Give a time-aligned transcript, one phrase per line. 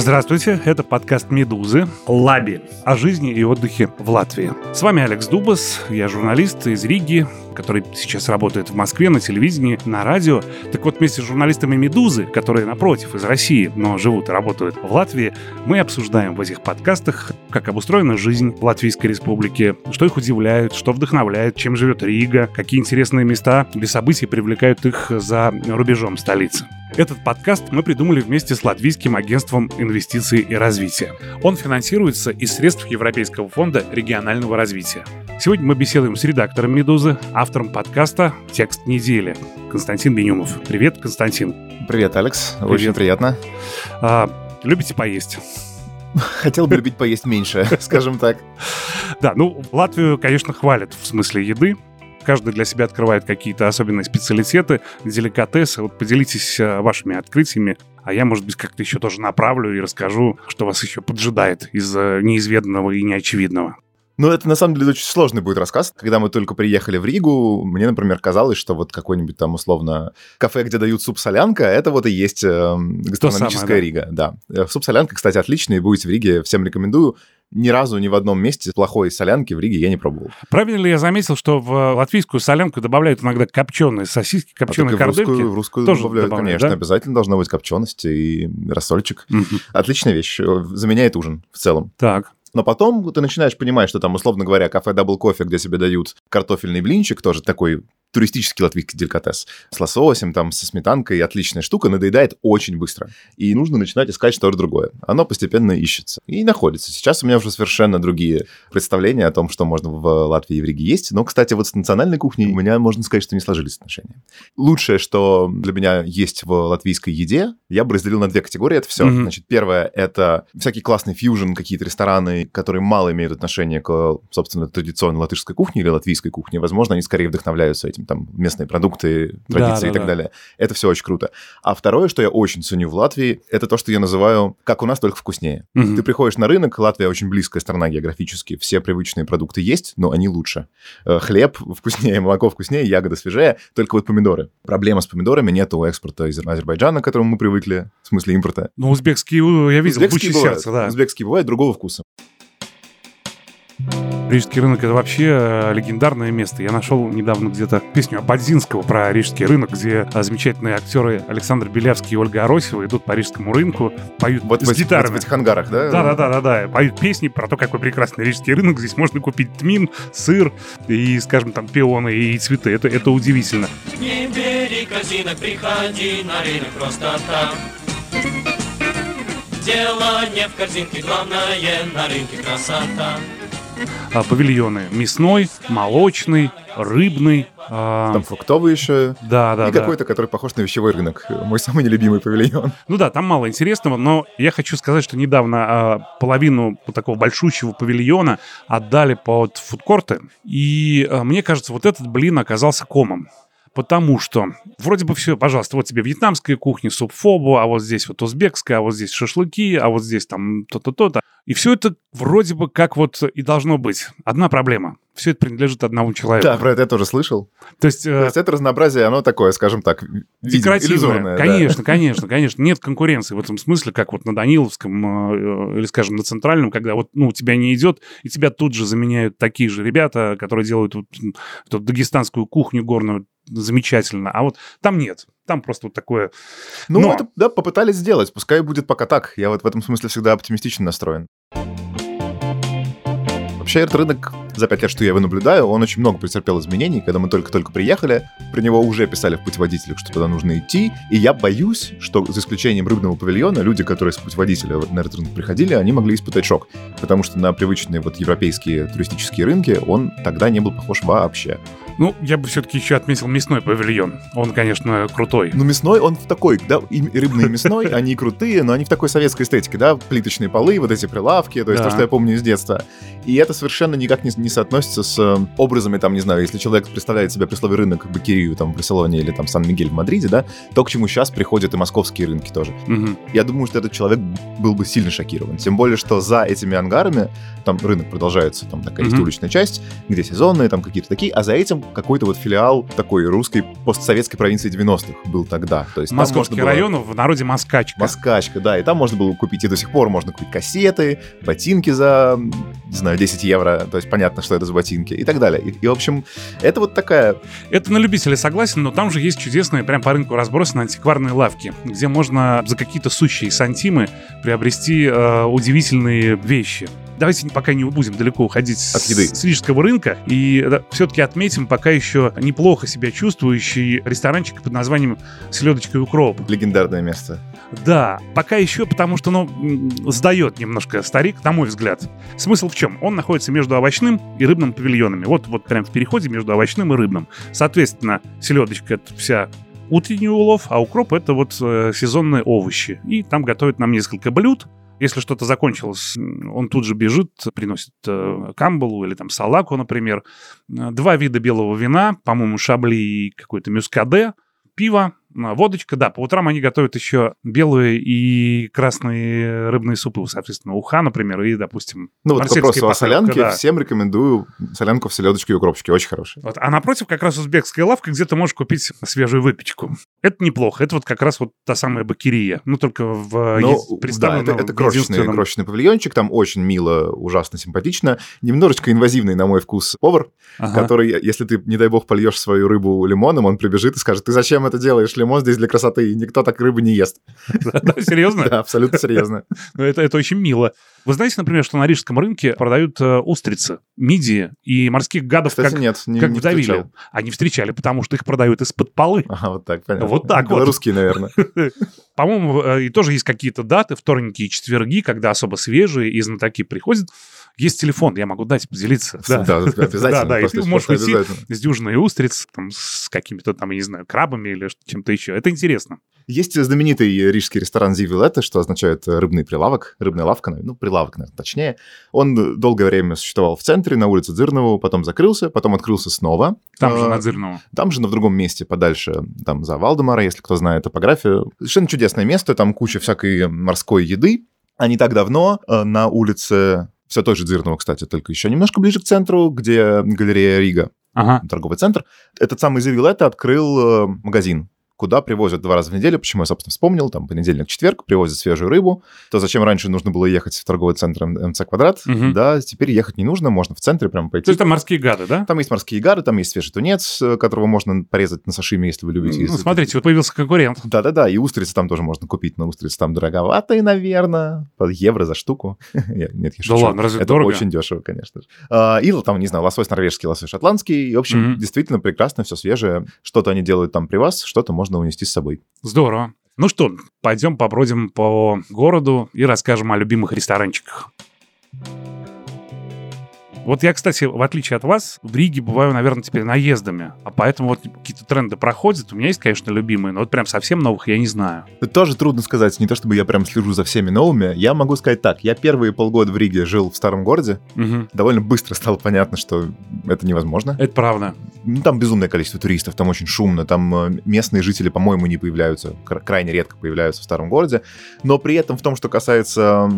[0.00, 4.50] Здравствуйте, это подкаст «Медузы» «Лаби» о жизни и отдыхе в Латвии.
[4.72, 9.78] С вами Алекс Дубас, я журналист из Риги, который сейчас работает в Москве на телевидении,
[9.84, 10.40] на радио.
[10.72, 14.90] Так вот, вместе с журналистами «Медузы», которые, напротив, из России, но живут и работают в
[14.90, 15.34] Латвии,
[15.66, 20.92] мы обсуждаем в этих подкастах, как обустроена жизнь в Латвийской Республике, что их удивляет, что
[20.92, 26.64] вдохновляет, чем живет Рига, какие интересные места или события привлекают их за рубежом столицы.
[26.96, 31.14] Этот подкаст мы придумали вместе с Латвийским агентством инвестиций и развития.
[31.42, 35.04] Он финансируется из средств Европейского фонда регионального развития.
[35.38, 39.36] Сегодня мы беседуем с редактором «Медузы», автором подкаста «Текст недели»
[39.70, 40.60] Константин Бенюмов.
[40.66, 41.54] Привет, Константин.
[41.88, 42.56] Привет, Алекс.
[42.58, 42.70] Привет.
[42.70, 43.36] Очень приятно.
[44.02, 44.28] А,
[44.64, 45.38] любите поесть?
[46.14, 48.38] Хотел бы любить поесть меньше, скажем так.
[49.20, 51.76] Да, ну, Латвию, конечно, хвалят в смысле еды.
[52.24, 55.82] Каждый для себя открывает какие-то особенные специалитеты, деликатесы.
[55.82, 60.38] Вот поделитесь э, вашими открытиями, а я, может быть, как-то еще тоже направлю и расскажу,
[60.46, 63.76] что вас еще поджидает из э, неизведанного и неочевидного.
[64.20, 65.94] Ну, это на самом деле очень сложный будет рассказ.
[65.96, 70.62] Когда мы только приехали в Ригу, мне, например, казалось, что вот какой-нибудь там условно кафе,
[70.64, 73.80] где дают суп-солянка, это вот и есть э, гастрономическая самое, да?
[73.80, 74.08] Рига.
[74.10, 74.34] Да.
[74.50, 77.16] Э, суп-солянка, кстати, отличный, будете в Риге, всем рекомендую
[77.52, 80.30] ни разу ни в одном месте плохой солянки в Риге я не пробовал.
[80.50, 85.30] Правильно ли я заметил, что в латвийскую солянку добавляют иногда копченые сосиски, копченые а картофельки?
[85.30, 86.68] В русскую, в русскую тоже добавляют, добавляют, конечно.
[86.68, 86.74] Да?
[86.74, 89.26] Обязательно должна быть копченость и рассольчик.
[89.72, 90.40] Отличная вещь.
[90.72, 91.92] Заменяет ужин в целом.
[91.96, 92.32] Так.
[92.52, 96.16] Но потом ты начинаешь понимать, что там, условно говоря, кафе Double Coffee, где тебе дают
[96.28, 97.82] картофельный блинчик, тоже такой
[98.12, 99.46] туристический латвийский деликатес.
[99.70, 103.10] С лососем, там, со сметанкой, отличная штука, надоедает очень быстро.
[103.36, 104.90] И нужно начинать искать что-то другое.
[105.06, 106.92] Оно постепенно ищется и находится.
[106.92, 110.64] Сейчас у меня уже совершенно другие представления о том, что можно в Латвии и в
[110.64, 111.12] Риге есть.
[111.12, 114.22] Но, кстати, вот с национальной кухней у меня, можно сказать, что не сложились отношения.
[114.56, 118.78] Лучшее, что для меня есть в латвийской еде, я бы разделил на две категории.
[118.78, 119.06] Это все.
[119.06, 119.22] Mm-hmm.
[119.22, 125.20] Значит, первое— это всякий классный фьюжн, какие-то рестораны, которые мало имеют отношение к, собственно, традиционной
[125.20, 126.60] латышской кухне или латвийской кухне.
[126.60, 130.06] Возможно, они скорее вдохновляются этим там местные продукты, традиции да, и так да.
[130.06, 130.30] далее.
[130.58, 131.30] Это все очень круто.
[131.62, 134.86] А второе, что я очень ценю в Латвии, это то, что я называю «как у
[134.86, 135.66] нас, только вкуснее».
[135.74, 135.96] Угу.
[135.96, 140.28] Ты приходишь на рынок, Латвия очень близкая страна географически, все привычные продукты есть, но они
[140.28, 140.68] лучше.
[141.04, 144.50] Э, хлеб вкуснее, молоко вкуснее, ягоды свежее, только вот помидоры.
[144.62, 148.70] Проблема с помидорами нет у экспорта из Азербайджана, к которому мы привыкли, в смысле импорта.
[148.76, 150.86] Ну, узбекские, я видел, узбекские бывают, сердце, да.
[150.86, 152.02] Узбекские бывают другого вкуса.
[154.30, 156.62] Рижский рынок— это вообще э, легендарное место.
[156.62, 162.12] Я нашел недавно где-то песню Абадзинского про Рижский рынок, где э, замечательные актеры Александр Белявский
[162.12, 165.14] и Ольга Аросева идут по рижскому рынку, поют вот с гитарами.
[165.14, 165.90] Вот в этих ангарах, да?
[165.90, 168.78] Да-да-да, поют песни про то, какой прекрасный Рижский рынок.
[168.78, 170.52] Здесь можно купить тмин, сыр
[170.86, 172.70] и, скажем, там, пионы и цветы.
[172.70, 173.68] Это, это удивительно.
[173.98, 178.22] Не бери корзинок, приходи на рынок просто там.
[179.66, 181.56] Дело не в корзинке, главное
[181.94, 183.18] на рынке красота
[184.28, 184.84] павильоны.
[184.90, 187.48] Мясной, молочный, рыбный.
[187.68, 188.12] А...
[188.12, 189.14] Там фруктовый еще.
[189.22, 189.80] Да, да, И да.
[189.80, 191.26] какой-то, который похож на вещевой рынок.
[191.28, 192.72] Мой самый нелюбимый павильон.
[192.88, 197.16] Ну да, там мало интересного, но я хочу сказать, что недавно а, половину вот такого
[197.16, 200.20] большущего павильона отдали под фудкорты.
[200.44, 203.28] И а, мне кажется, вот этот блин оказался комом.
[203.74, 204.46] Потому что
[204.78, 208.78] вроде бы все, пожалуйста, вот тебе вьетнамская кухня, суп фобу, а вот здесь вот узбекская,
[208.78, 211.20] а вот здесь шашлыки, а вот здесь там то-то, то-то.
[211.46, 214.08] И все это вроде бы как вот и должно быть.
[214.24, 214.98] Одна проблема.
[215.14, 216.46] Все это принадлежит одному человеку.
[216.46, 217.50] Да, про это я тоже слышал.
[217.80, 218.10] То есть, э...
[218.10, 220.04] То есть это разнообразие, оно такое, скажем так,
[220.42, 221.36] декоративное.
[221.36, 221.84] Конечно, да.
[221.84, 222.62] конечно, конечно.
[222.62, 226.94] Нет конкуренции в этом смысле, как вот на Даниловском э, или, скажем, на Центральном, когда
[226.94, 230.64] вот, ну, у тебя не идет, и тебя тут же заменяют такие же ребята, которые
[230.64, 231.06] делают вот,
[231.66, 234.30] эту дагестанскую кухню горную замечательно.
[234.30, 235.26] А вот там нет.
[235.46, 236.30] Там просто вот такое...
[236.88, 237.14] Ну, Но...
[237.14, 238.32] это, да, попытались сделать.
[238.32, 239.34] Пускай будет пока так.
[239.36, 241.26] Я вот в этом смысле всегда оптимистично настроен.
[243.58, 247.00] Вообще, этот рынок за пять лет, что я его наблюдаю, он очень много претерпел изменений.
[247.00, 250.92] Когда мы только-только приехали, про него уже писали в путеводителях, что туда нужно идти.
[251.10, 255.34] И я боюсь, что за исключением рыбного павильона, люди, которые с путеводителя на этот рынок
[255.34, 256.68] приходили, они могли испытать шок.
[257.00, 261.58] Потому что на привычные вот европейские туристические рынки он тогда не был похож вообще.
[262.00, 264.14] Ну, я бы все-таки еще отметил мясной павильон.
[264.34, 265.50] Он, конечно, крутой.
[265.52, 268.88] Ну, мясной, он в такой, да, и рыбный и мясной, они крутые, но они в
[268.88, 272.36] такой советской эстетике, да, плиточные полы, вот эти прилавки, то есть то, что я помню
[272.36, 272.86] из детства.
[273.26, 276.88] И это совершенно никак не, не соотносится с э, образами, там, не знаю, если человек
[276.88, 280.46] представляет себя при слове рынок Бакирию там в Барселоне или там Сан-Мигель в Мадриде, да,
[280.74, 282.72] то, к чему сейчас приходят и московские рынки тоже.
[282.88, 283.08] Угу.
[283.34, 284.20] Я думаю, что этот человек
[284.58, 285.58] был бы сильно шокирован.
[285.58, 287.28] Тем более, что за этими ангарами,
[287.64, 291.52] там рынок продолжается, там такая есть уличная часть, где сезонные, там какие-то такие, а за
[291.52, 295.86] этим какой-то вот филиал такой русской постсоветской провинции 90-х был тогда.
[295.94, 296.66] То есть Московский было...
[296.66, 297.98] район, в народе Москачка.
[298.00, 301.90] Москачка, да, и там можно было купить, и до сих пор можно купить кассеты, ботинки
[301.90, 305.60] за, не знаю, 10 евро, то есть понятно, что это за ботинки и так далее.
[305.60, 306.24] И, и в общем,
[306.60, 307.36] это вот такая...
[307.70, 311.72] Это на любителя согласен, но там же есть чудесные, прям по рынку разбросаны антикварные лавки,
[311.84, 314.08] где можно за какие-то сущие сантимы
[314.42, 316.88] приобрести э, удивительные вещи
[317.20, 319.26] давайте пока не будем далеко уходить От еды.
[319.28, 325.18] с рижского рынка и да, все-таки отметим пока еще неплохо себя чувствующий ресторанчик под названием
[325.50, 326.40] «Селедочка и укроп».
[326.48, 327.38] Легендарное место.
[327.84, 329.48] Да, пока еще, потому что, ну,
[330.10, 332.08] сдает немножко старик, на мой взгляд.
[332.36, 332.98] Смысл в чем?
[333.02, 335.26] Он находится между овощным и рыбным павильонами.
[335.26, 337.28] Вот, вот прям в переходе между овощным и рыбным.
[337.52, 339.48] Соответственно, селедочка— это вся
[339.90, 343.00] утренний улов, а укроп— это вот э, сезонные овощи.
[343.06, 344.66] И там готовят нам несколько блюд,
[345.00, 350.22] если что-то закончилось, он тут же бежит, приносит э, камбалу или там салаку, например.
[350.68, 354.34] Э, два вида белого вина, по-моему, шабли и какой-то мюскаде,
[354.74, 361.02] пиво, Водочка, да, по утрам они готовят еще белые и красные рыбные супы, соответственно, уха,
[361.02, 363.50] например, и, допустим, Ну вот к вопросу о солянке, да.
[363.50, 366.42] всем рекомендую солянку в селедочке и укропчике, очень хорошая.
[366.42, 366.56] Вот.
[366.58, 369.96] А напротив как раз узбекская лавка, где ты можешь купить свежую выпечку.
[370.22, 373.78] Это неплохо, это вот как раз вот та самая бакерия, ну только в ну,
[374.18, 379.60] да, это, это крошечный, крошечный павильончик, там очень мило, ужасно симпатично, немножечко инвазивный, на мой
[379.60, 380.28] вкус, повар,
[380.58, 380.80] ага.
[380.80, 384.32] который, если ты, не дай бог, польешь свою рыбу лимоном, он прибежит и скажет, ты
[384.32, 387.18] зачем это делаешь, лимон здесь для красоты, и никто так рыбы не ест.
[388.00, 388.48] Серьезно?
[388.48, 389.44] Да, абсолютно серьезно.
[389.74, 390.72] Ну, это очень мило.
[391.04, 395.72] Вы знаете, например, что на рижском рынке продают э, устрицы, мидии и морских гадов, Кстати,
[395.72, 396.90] как, нет, не, как не в Давиле.
[397.12, 399.24] Они встречали, потому что их продают из-под полы.
[399.30, 400.08] Ага, вот так, понятно.
[400.08, 401.00] Вот так Белорусские, вот.
[401.00, 401.30] наверное.
[402.16, 406.62] По-моему, э, и тоже есть какие-то даты, вторники и четверги, когда особо свежие и знатоки
[406.62, 407.08] приходят.
[407.56, 409.20] Есть телефон, я могу дать, поделиться.
[409.28, 410.10] Да, да обязательно.
[410.10, 411.14] Да, да, и ты можешь уйти
[411.48, 415.36] с дюжиной устриц, там, с какими-то там, я не знаю, крабами или чем-то еще.
[415.36, 415.98] Это интересно.
[416.26, 421.76] Есть знаменитый рижский ресторан Зивилета, что означает рыбный прилавок, рыбная лавка, ну, прилавок, наверное, точнее.
[422.12, 426.56] Он долгое время существовал в центре, на улице Дзырнового, потом закрылся, потом открылся снова.
[426.78, 427.60] Там же а, на Дзырнового.
[427.74, 431.52] Там же, на другом месте, подальше, там за Валдемара, если кто знает топографию.
[431.58, 434.46] Совершенно чудесное место, там куча всякой морской еды.
[434.76, 438.80] А не так давно э, на улице все той же Дзирного, кстати, только еще немножко
[438.80, 441.46] ближе к центру, где галерея Рига, ага.
[441.48, 442.04] торговый центр.
[442.38, 444.68] Этот самый Зивилетто открыл э, магазин
[445.00, 448.68] куда привозят два раза в неделю, почему я, собственно, вспомнил, там, понедельник, четверг, привозят свежую
[448.68, 452.32] рыбу, то зачем раньше нужно было ехать в торговый центр МЦ Квадрат, угу.
[452.34, 454.44] да, теперь ехать не нужно, можно в центре прямо пойти.
[454.44, 455.46] То есть там морские гады, да?
[455.46, 459.06] Там есть морские гады, там есть свежий тунец, э, которого можно порезать на сашими, если
[459.06, 459.46] вы любите.
[459.48, 460.78] Ну, смотрите, вот появился конкурент.
[460.84, 465.34] Да-да-да, и устрицы там тоже можно купить, но устрицы там дороговатые, наверное, под евро за
[465.34, 465.78] штуку.
[465.94, 466.74] Нет, я шучу.
[466.74, 467.48] Да ладно, разве Это дорого?
[467.48, 468.48] очень дешево, конечно же.
[468.68, 471.08] А, и там, не знаю, лосось норвежский, лосось шотландский.
[471.08, 473.06] И, в общем, действительно прекрасно, все свежее.
[473.22, 475.62] Что-то они делают там при вас, что-то можно унести с собой.
[475.82, 476.34] Здорово.
[476.56, 476.90] Ну что,
[477.22, 481.10] пойдем побродим по городу и расскажем о любимых ресторанчиках.
[483.64, 487.12] Вот я, кстати, в отличие от вас, в Риге бываю, наверное, теперь наездами.
[487.24, 489.12] А поэтому вот какие-то тренды проходят.
[489.12, 491.64] У меня есть, конечно, любимые, но вот прям совсем новых я не знаю.
[491.80, 492.78] Это тоже трудно сказать.
[492.80, 494.52] Не то, чтобы я прям слежу за всеми новыми.
[494.56, 495.44] Я могу сказать так.
[495.44, 497.60] Я первые полгода в Риге жил в старом городе.
[497.76, 498.08] Угу.
[498.12, 499.68] Довольно быстро стало понятно, что
[500.06, 500.76] это невозможно.
[500.78, 501.34] Это правда.
[501.64, 503.66] Ну, там безумное количество туристов, там очень шумно.
[503.66, 505.94] Там э, местные жители, по-моему, не появляются.
[506.04, 507.82] Крайне редко появляются в старом городе.
[508.22, 509.90] Но при этом в том, что касается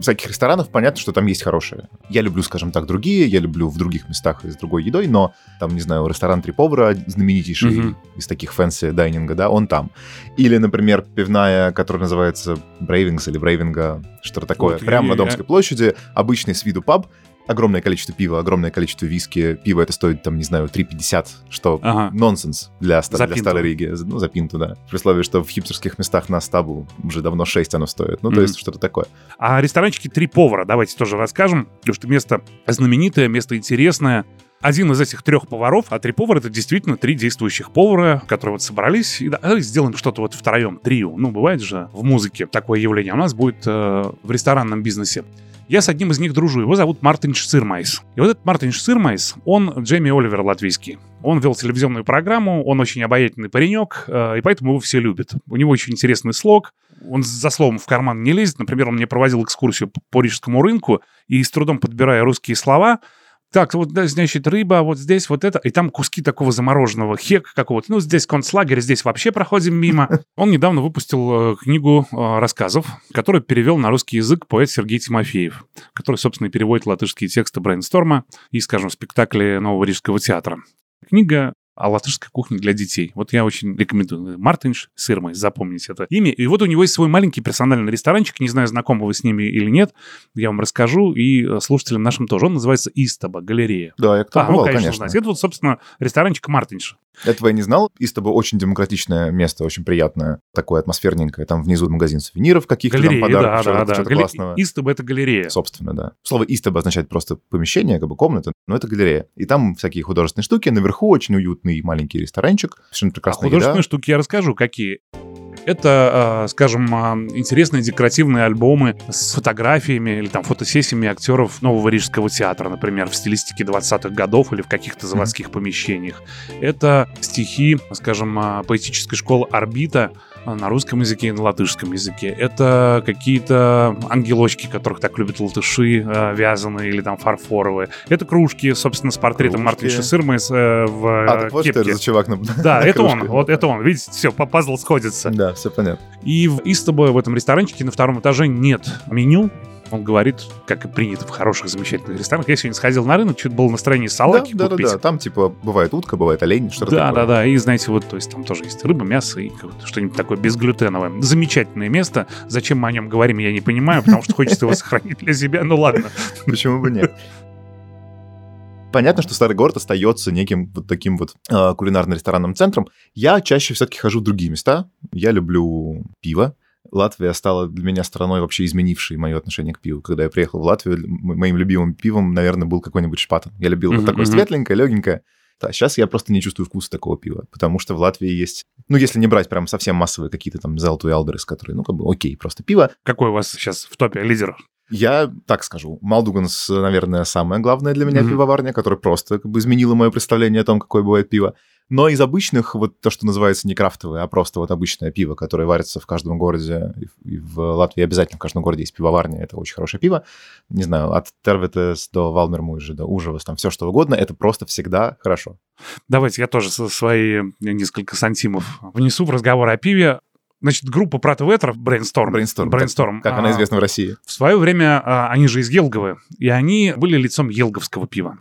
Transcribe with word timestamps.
всяких 0.00 0.28
ресторанов, 0.28 0.68
понятно, 0.68 1.00
что 1.00 1.12
там 1.12 1.26
есть 1.26 1.42
хорошие. 1.42 1.88
Я 2.08 2.22
люблю, 2.22 2.42
скажем 2.42 2.72
так, 2.72 2.86
другие, 2.86 3.26
я 3.26 3.40
люблю 3.40 3.68
в 3.68 3.76
других 3.78 4.08
местах 4.08 4.44
и 4.44 4.50
с 4.50 4.56
другой 4.56 4.84
едой, 4.84 5.06
но 5.06 5.34
там, 5.60 5.74
не 5.74 5.80
знаю, 5.80 6.06
ресторан 6.06 6.42
Три 6.42 6.52
повара, 6.52 6.94
знаменитейший 7.06 7.78
mm-hmm. 7.78 7.94
из 8.16 8.26
таких 8.26 8.52
fancy 8.52 8.90
dining 8.90 9.23
а, 9.23 9.34
да, 9.34 9.50
он 9.50 9.66
там. 9.66 9.90
Или, 10.36 10.58
например, 10.58 11.02
пивная, 11.02 11.72
которая 11.72 12.02
называется 12.02 12.58
Брейвингс 12.80 13.28
или 13.28 13.38
Брейвинга, 13.38 14.02
что-то 14.22 14.46
такое, 14.46 14.74
вот 14.74 14.84
прямо 14.84 15.06
я... 15.06 15.10
на 15.12 15.16
Домской 15.16 15.44
площади, 15.44 15.94
обычный 16.14 16.54
с 16.54 16.64
виду 16.64 16.82
паб, 16.82 17.06
огромное 17.46 17.80
количество 17.80 18.14
пива, 18.14 18.38
огромное 18.38 18.70
количество 18.70 19.06
виски. 19.06 19.54
Пиво 19.62 19.82
это 19.82 19.92
стоит, 19.92 20.22
там, 20.22 20.36
не 20.36 20.44
знаю, 20.44 20.66
3,50, 20.66 21.26
что 21.48 21.78
ага. 21.82 22.14
нонсенс 22.14 22.70
для, 22.80 23.02
ста- 23.02 23.26
для 23.26 23.36
Старой 23.36 23.62
Риги. 23.62 23.92
Ну, 24.04 24.18
за 24.18 24.28
пинту, 24.28 24.58
да. 24.58 24.76
При 24.88 24.96
условии, 24.96 25.22
что 25.22 25.42
в 25.42 25.48
хипстерских 25.48 25.98
местах 25.98 26.28
на 26.28 26.40
стабу 26.40 26.86
уже 27.02 27.22
давно 27.22 27.44
6 27.44 27.74
оно 27.74 27.86
стоит. 27.86 28.22
Ну, 28.22 28.30
mm-hmm. 28.30 28.34
то 28.34 28.40
есть 28.40 28.58
что-то 28.58 28.78
такое. 28.78 29.06
А 29.38 29.60
ресторанчики 29.60 30.08
«Три 30.08 30.26
повара» 30.26 30.64
давайте 30.64 30.96
тоже 30.96 31.16
расскажем, 31.16 31.68
потому 31.80 31.94
что 31.94 32.08
место 32.08 32.42
знаменитое, 32.66 33.28
место 33.28 33.56
интересное. 33.56 34.24
Один 34.62 34.90
из 34.90 35.00
этих 35.00 35.22
трех 35.22 35.48
поваров, 35.48 35.86
а 35.90 35.98
три 35.98 36.12
повара 36.12 36.38
это 36.38 36.48
действительно 36.48 36.96
три 36.96 37.14
действующих 37.14 37.70
повара, 37.72 38.22
которые 38.26 38.54
вот 38.54 38.62
собрались 38.62 39.20
и 39.20 39.28
да, 39.28 39.60
сделаем 39.60 39.96
что-то 39.96 40.22
вот 40.22 40.32
втроем, 40.32 40.80
трио. 40.82 41.14
Ну, 41.16 41.30
бывает 41.30 41.60
же 41.60 41.90
в 41.92 42.02
музыке 42.02 42.46
такое 42.46 42.80
явление. 42.80 43.12
У 43.12 43.16
нас 43.18 43.34
будет 43.34 43.66
э, 43.66 44.02
в 44.22 44.30
ресторанном 44.30 44.82
бизнесе. 44.82 45.24
Я 45.68 45.80
с 45.80 45.88
одним 45.88 46.12
из 46.12 46.20
них 46.20 46.32
дружу. 46.32 46.60
Его 46.60 46.76
зовут 46.76 47.02
Мартин 47.02 47.34
Шцирмайс. 47.34 48.02
И 48.14 48.20
вот 48.20 48.30
этот 48.30 48.44
Мартин 48.44 48.70
Шцирмайс, 48.70 49.34
он 49.44 49.70
Джейми 49.80 50.16
Оливер 50.16 50.42
латвийский. 50.42 50.98
Он 51.24 51.40
вел 51.40 51.56
телевизионную 51.56 52.04
программу, 52.04 52.62
он 52.64 52.78
очень 52.80 53.02
обаятельный 53.02 53.48
паренек, 53.48 54.04
э, 54.06 54.38
и 54.38 54.42
поэтому 54.42 54.70
его 54.70 54.80
все 54.80 55.00
любят. 55.00 55.32
У 55.48 55.56
него 55.56 55.72
очень 55.72 55.92
интересный 55.92 56.34
слог, 56.34 56.72
он 57.10 57.24
за 57.24 57.50
словом 57.50 57.78
в 57.78 57.86
карман 57.86 58.22
не 58.22 58.32
лезет. 58.32 58.60
Например, 58.60 58.90
он 58.90 58.94
мне 58.94 59.08
проводил 59.08 59.42
экскурсию 59.42 59.90
по 60.10 60.22
рижскому 60.22 60.62
рынку, 60.62 61.02
и 61.26 61.42
с 61.42 61.50
трудом 61.50 61.78
подбирая 61.78 62.22
русские 62.22 62.54
слова, 62.54 63.00
так, 63.52 63.74
вот, 63.74 63.90
значит, 63.90 64.46
рыба, 64.46 64.82
вот 64.82 64.98
здесь 64.98 65.28
вот 65.28 65.44
это, 65.44 65.58
и 65.60 65.70
там 65.70 65.90
куски 65.90 66.22
такого 66.22 66.52
замороженного 66.52 67.16
хека 67.16 67.50
какого-то. 67.54 67.92
Ну, 67.92 68.00
здесь 68.00 68.26
концлагерь, 68.26 68.80
здесь 68.80 69.04
вообще 69.04 69.32
проходим 69.32 69.74
мимо. 69.74 70.20
Он 70.36 70.50
недавно 70.50 70.82
выпустил 70.82 71.52
э, 71.52 71.56
книгу 71.56 72.06
э, 72.10 72.38
рассказов, 72.38 72.86
которую 73.12 73.42
перевел 73.42 73.78
на 73.78 73.90
русский 73.90 74.18
язык 74.18 74.46
поэт 74.46 74.70
Сергей 74.70 74.98
Тимофеев, 74.98 75.64
который, 75.92 76.16
собственно, 76.16 76.50
переводит 76.50 76.86
латышские 76.86 77.28
тексты 77.28 77.60
Брейнсторма 77.60 78.24
и, 78.50 78.60
скажем, 78.60 78.90
спектакли 78.90 79.58
Нового 79.58 79.84
Рижского 79.84 80.18
театра. 80.18 80.58
Книга 81.08 81.54
о 81.76 81.90
латышской 81.90 82.30
кухне 82.32 82.58
для 82.58 82.72
детей. 82.72 83.12
Вот 83.14 83.32
я 83.32 83.44
очень 83.44 83.76
рекомендую. 83.76 84.38
Мартинш 84.38 84.90
Сырмой, 84.94 85.34
запомните 85.34 85.92
это 85.92 86.06
имя. 86.08 86.32
И 86.32 86.46
вот 86.46 86.62
у 86.62 86.66
него 86.66 86.82
есть 86.82 86.94
свой 86.94 87.08
маленький 87.08 87.42
персональный 87.42 87.92
ресторанчик, 87.92 88.40
не 88.40 88.48
знаю, 88.48 88.66
знакомы 88.66 89.06
вы 89.06 89.14
с 89.14 89.22
ними 89.22 89.44
или 89.44 89.70
нет, 89.70 89.94
я 90.34 90.48
вам 90.48 90.60
расскажу, 90.60 91.12
и 91.12 91.46
э, 91.46 91.60
слушателям 91.60 92.02
нашим 92.02 92.26
тоже. 92.26 92.46
Он 92.46 92.54
называется 92.54 92.90
Истоба, 92.94 93.42
галерея. 93.42 93.92
Да, 93.98 94.16
я 94.16 94.24
кто 94.24 94.40
а, 94.40 94.44
бывал, 94.44 94.60
ну, 94.60 94.64
конечно, 94.64 94.82
конечно. 94.82 94.96
знаете. 94.98 95.18
Это 95.18 95.28
вот, 95.28 95.38
собственно, 95.38 95.78
ресторанчик 95.98 96.48
Мартинша. 96.48 96.96
Этого 97.24 97.48
я 97.48 97.54
не 97.54 97.62
знал. 97.62 97.90
Истоба 97.98 98.28
очень 98.30 98.58
демократичное 98.58 99.30
место, 99.30 99.64
очень 99.64 99.84
приятное, 99.84 100.40
такое 100.54 100.80
атмосферненькое. 100.80 101.46
Там 101.46 101.62
внизу 101.62 101.88
магазин 101.88 102.20
сувениров 102.20 102.66
каких-то, 102.66 103.02
там 103.02 103.14
да, 103.14 103.20
подарков, 103.20 103.64
да, 103.64 103.84
что-то, 103.84 104.04
да. 104.04 104.10
Гале- 104.10 104.16
классного. 104.16 104.54
Истоба— 104.56 104.90
это 104.92 105.02
галерея. 105.02 105.48
Собственно, 105.48 105.94
да. 105.94 106.12
Слово 106.22 106.44
«истоба» 106.48 106.80
означает 106.80 107.08
просто 107.08 107.36
помещение, 107.48 107.98
как 107.98 108.08
бы 108.08 108.16
комната, 108.16 108.52
но 108.66 108.76
это 108.76 108.86
галерея. 108.88 109.26
И 109.36 109.44
там 109.44 109.74
всякие 109.74 110.04
художественные 110.04 110.44
штуки. 110.44 110.68
Наверху 110.68 111.08
очень 111.08 111.34
уютный 111.36 111.80
маленький 111.82 112.18
ресторанчик. 112.18 112.76
Совершенно 112.90 113.10
А 113.10 113.14
прекрасная 113.14 113.48
художественные 113.48 113.78
еда. 113.78 113.82
штуки 113.82 114.10
я 114.10 114.18
расскажу, 114.18 114.54
какие. 114.54 115.00
Это, 115.66 116.44
э, 116.44 116.48
скажем, 116.48 116.86
э, 116.94 117.36
интересные 117.36 117.82
декоративные 117.82 118.44
альбомы 118.44 118.96
с 119.08 119.34
фотографиями 119.34 120.10
или 120.18 120.28
там 120.28 120.44
фотосессиями 120.44 121.08
актеров 121.08 121.60
Нового 121.60 121.88
Рижского 121.88 122.30
театра, 122.30 122.68
например, 122.68 123.08
в 123.08 123.16
стилистике 123.16 123.64
20-х 123.64 124.14
годов 124.14 124.52
или 124.52 124.62
в 124.62 124.68
каких-то 124.68 125.08
заводских 125.08 125.50
помещениях. 125.50 126.22
Это 126.60 127.08
стихи, 127.20 127.78
скажем, 127.92 128.38
э, 128.38 128.62
поэтической 128.62 129.18
школы 129.18 129.48
«Орбита» 129.50 130.12
на 130.54 130.68
русском 130.68 131.00
языке 131.00 131.28
и 131.28 131.32
на 131.32 131.42
латышском 131.42 131.92
языке. 131.92 132.28
Это 132.28 133.02
какие-то 133.04 133.96
ангелочки, 134.08 134.66
которых 134.66 135.00
так 135.00 135.18
любят 135.18 135.40
латыши, 135.40 136.00
э, 136.06 136.34
вязаные 136.34 136.88
или 136.88 137.00
там 137.00 137.16
фарфоровые. 137.16 137.88
Это 138.08 138.24
кружки, 138.24 138.72
собственно, 138.74 139.10
с 139.10 139.18
портретом 139.18 139.62
Кружки. 139.62 139.64
Мартина 139.64 139.90
Шисырмы 139.90 140.34
э, 140.36 140.86
в 140.86 141.06
э, 141.06 141.26
А, 141.26 141.40
так 141.42 141.52
вот 141.52 141.64
что 141.64 141.72
кепке. 141.72 141.80
это 141.90 141.94
за 141.98 142.02
чувак 142.02 142.28
на 142.28 142.38
Да, 142.62 142.80
это 142.84 143.02
он, 143.02 143.18
кружке. 143.18 143.28
вот 143.28 143.50
это 143.50 143.66
он. 143.66 143.82
Видите, 143.82 144.10
все, 144.10 144.32
пазл 144.32 144.76
сходится. 144.76 145.30
Да, 145.30 145.52
все 145.54 145.70
понятно. 145.70 146.04
И 146.22 146.48
в 146.48 146.60
Истобо, 146.64 147.12
в 147.12 147.18
этом 147.18 147.34
ресторанчике 147.34 147.84
на 147.84 147.90
втором 147.90 148.20
этаже 148.20 148.46
нет 148.46 148.86
меню. 149.10 149.50
Он 149.90 150.02
говорит, 150.04 150.42
как 150.66 150.84
и 150.84 150.88
принято 150.88 151.26
в 151.26 151.30
хороших, 151.30 151.68
замечательных 151.68 152.18
ресторанах. 152.18 152.48
Я 152.48 152.56
сегодня 152.56 152.74
сходил 152.74 153.04
на 153.04 153.16
рынок, 153.16 153.36
чуть 153.36 153.52
было 153.52 153.68
настроение 153.70 154.08
салаки 154.08 154.52
да, 154.52 154.64
да, 154.64 154.64
да, 154.64 154.70
купить. 154.76 154.92
да. 154.92 154.98
Там 154.98 155.18
типа 155.18 155.48
бывает 155.48 155.94
утка, 155.94 156.16
бывает 156.16 156.42
олень, 156.42 156.70
что-то 156.70 156.92
Да, 156.92 157.06
такое. 157.08 157.20
да, 157.22 157.26
да. 157.26 157.46
И 157.46 157.56
знаете, 157.56 157.90
вот, 157.90 158.06
то 158.06 158.16
есть 158.16 158.30
там 158.30 158.44
тоже 158.44 158.64
есть 158.64 158.84
рыба, 158.84 159.04
мясо 159.04 159.40
и 159.40 159.50
что-нибудь 159.84 160.16
такое 160.16 160.38
безглютеновое. 160.38 161.20
Замечательное 161.22 161.88
место. 161.88 162.26
Зачем 162.48 162.78
мы 162.78 162.88
о 162.88 162.92
нем 162.92 163.08
говорим, 163.08 163.38
я 163.38 163.52
не 163.52 163.60
понимаю, 163.60 164.02
потому 164.02 164.22
что 164.22 164.34
хочется 164.34 164.66
его 164.66 164.74
сохранить 164.74 165.18
для 165.18 165.32
себя. 165.34 165.62
Ну 165.64 165.76
ладно. 165.76 166.10
Почему 166.46 166.80
бы 166.80 166.90
нет? 166.90 167.12
Понятно, 168.92 169.22
что 169.22 169.34
старый 169.34 169.54
город 169.54 169.76
остается 169.76 170.32
неким 170.32 170.72
вот 170.74 170.86
таким 170.86 171.18
вот 171.18 171.34
э, 171.50 171.74
кулинарно-ресторанным 171.76 172.54
центром. 172.54 172.86
Я 173.14 173.40
чаще 173.42 173.74
все-таки 173.74 173.98
хожу 173.98 174.20
в 174.20 174.22
другие 174.22 174.50
места. 174.50 174.88
Я 175.12 175.32
люблю 175.32 176.04
пиво. 176.20 176.54
Латвия 176.96 177.32
стала 177.32 177.68
для 177.68 177.84
меня 177.84 178.02
страной, 178.04 178.40
вообще 178.40 178.64
изменившей 178.64 179.16
мое 179.16 179.36
отношение 179.36 179.74
к 179.74 179.80
пиву. 179.80 180.00
Когда 180.02 180.24
я 180.24 180.30
приехал 180.30 180.60
в 180.60 180.64
Латвию, 180.64 180.98
моим 181.06 181.56
любимым 181.56 181.94
пивом, 181.94 182.34
наверное, 182.34 182.66
был 182.66 182.80
какой-нибудь 182.80 183.18
шпатен. 183.18 183.52
Я 183.58 183.68
любил 183.68 183.92
вот 183.92 183.98
Мгм, 183.98 184.06
такое 184.06 184.26
светленькое, 184.26 184.78
легенькое. 184.78 185.22
Да, 185.60 185.72
сейчас 185.72 185.96
я 185.96 186.06
просто 186.06 186.32
не 186.32 186.42
чувствую 186.42 186.66
вкуса 186.66 186.90
такого 186.90 187.16
пива, 187.16 187.44
потому 187.50 187.78
что 187.78 187.94
в 187.94 187.98
Латвии 187.98 188.28
есть, 188.28 188.64
ну, 188.88 188.96
если 188.98 189.18
не 189.18 189.26
брать 189.26 189.48
прям 189.48 189.66
совсем 189.66 189.96
массовые 189.96 190.30
какие-то 190.30 190.58
там 190.58 190.76
и 190.76 191.08
Алберес, 191.10 191.44
которые, 191.46 191.76
ну, 191.76 191.82
как 191.82 191.94
бы 191.96 192.10
окей, 192.10 192.36
просто 192.36 192.62
пиво, 192.62 192.90
Какой 193.04 193.30
у 193.30 193.32
вас 193.32 193.50
сейчас 193.50 193.84
в 193.84 193.96
топе 193.96 194.22
лидер? 194.22 194.56
я 194.90 195.32
так 195.46 195.64
скажу, 195.64 195.98
Малдуганс, 196.00 196.68
наверное, 196.68 197.24
самая 197.24 197.60
главная 197.60 197.94
для 197.94 198.04
меня 198.04 198.20
Мгм. 198.20 198.30
пивоварня, 198.30 198.72
которая 198.72 198.98
просто 198.98 199.38
как 199.38 199.50
бы 199.50 199.58
изменила 199.58 199.94
мое 199.94 200.10
представление 200.10 200.62
о 200.62 200.64
том, 200.64 200.78
какое 200.78 201.02
бывает 201.02 201.28
пиво. 201.28 201.54
Но 201.88 202.08
из 202.08 202.20
обычных, 202.20 202.74
вот 202.74 203.00
то, 203.00 203.10
что 203.10 203.26
называется 203.26 203.68
не 203.68 203.74
крафтовое, 203.74 204.22
а 204.22 204.26
просто 204.26 204.58
вот 204.58 204.70
обычное 204.72 205.12
пиво, 205.12 205.34
которое 205.36 205.66
варится 205.66 206.00
в 206.00 206.06
каждом 206.06 206.36
городе, 206.36 206.94
и 207.24 207.38
в- 207.38 207.60
Латвии 207.60 208.02
обязательно 208.02 208.36
в 208.36 208.40
каждом 208.40 208.62
городе 208.62 208.82
есть 208.82 208.94
пивоварня, 208.94 209.40
это 209.40 209.56
очень 209.56 209.74
хорошее 209.74 210.00
пиво. 210.00 210.24
Не 210.68 210.82
знаю, 210.82 211.12
от 211.12 211.28
Терветес 211.44 212.08
до 212.12 212.32
Валмермуйжи, 212.32 212.94
до 212.94 213.04
Ужевас, 213.04 213.44
там 213.44 213.54
все 213.56 213.70
что 213.70 213.88
угодно, 213.88 214.14
это 214.16 214.34
просто 214.34 214.66
всегда 214.66 215.16
хорошо. 215.20 215.58
Давайте 216.08 216.42
я 216.42 216.48
тоже 216.48 216.70
свои 216.70 217.42
несколько 217.60 218.16
сантимов 218.16 218.80
внесу 218.94 219.24
в 219.24 219.30
разговор 219.30 219.68
о 219.68 219.76
пиве. 219.76 220.20
Значит, 220.62 220.88
группа 220.88 221.18
Прата 221.18 221.44
Ветра, 221.44 221.74
Brainstorm, 221.74 222.32
Brainstorm, 222.32 222.70
Brainstorm, 222.70 223.20
Как 223.20 223.34
она 223.38 223.48
а, 223.48 223.52
известна 223.52 223.76
в 223.76 223.80
России. 223.80 224.16
В 224.24 224.32
свое 224.32 224.56
время 224.56 225.02
а, 225.04 225.28
они 225.30 225.48
же 225.48 225.60
из 225.60 225.68
Елговы, 225.68 226.16
и 226.38 226.48
они 226.48 226.94
были 226.96 227.16
лицом 227.18 227.50
елговского 227.50 228.06
пива. 228.06 228.38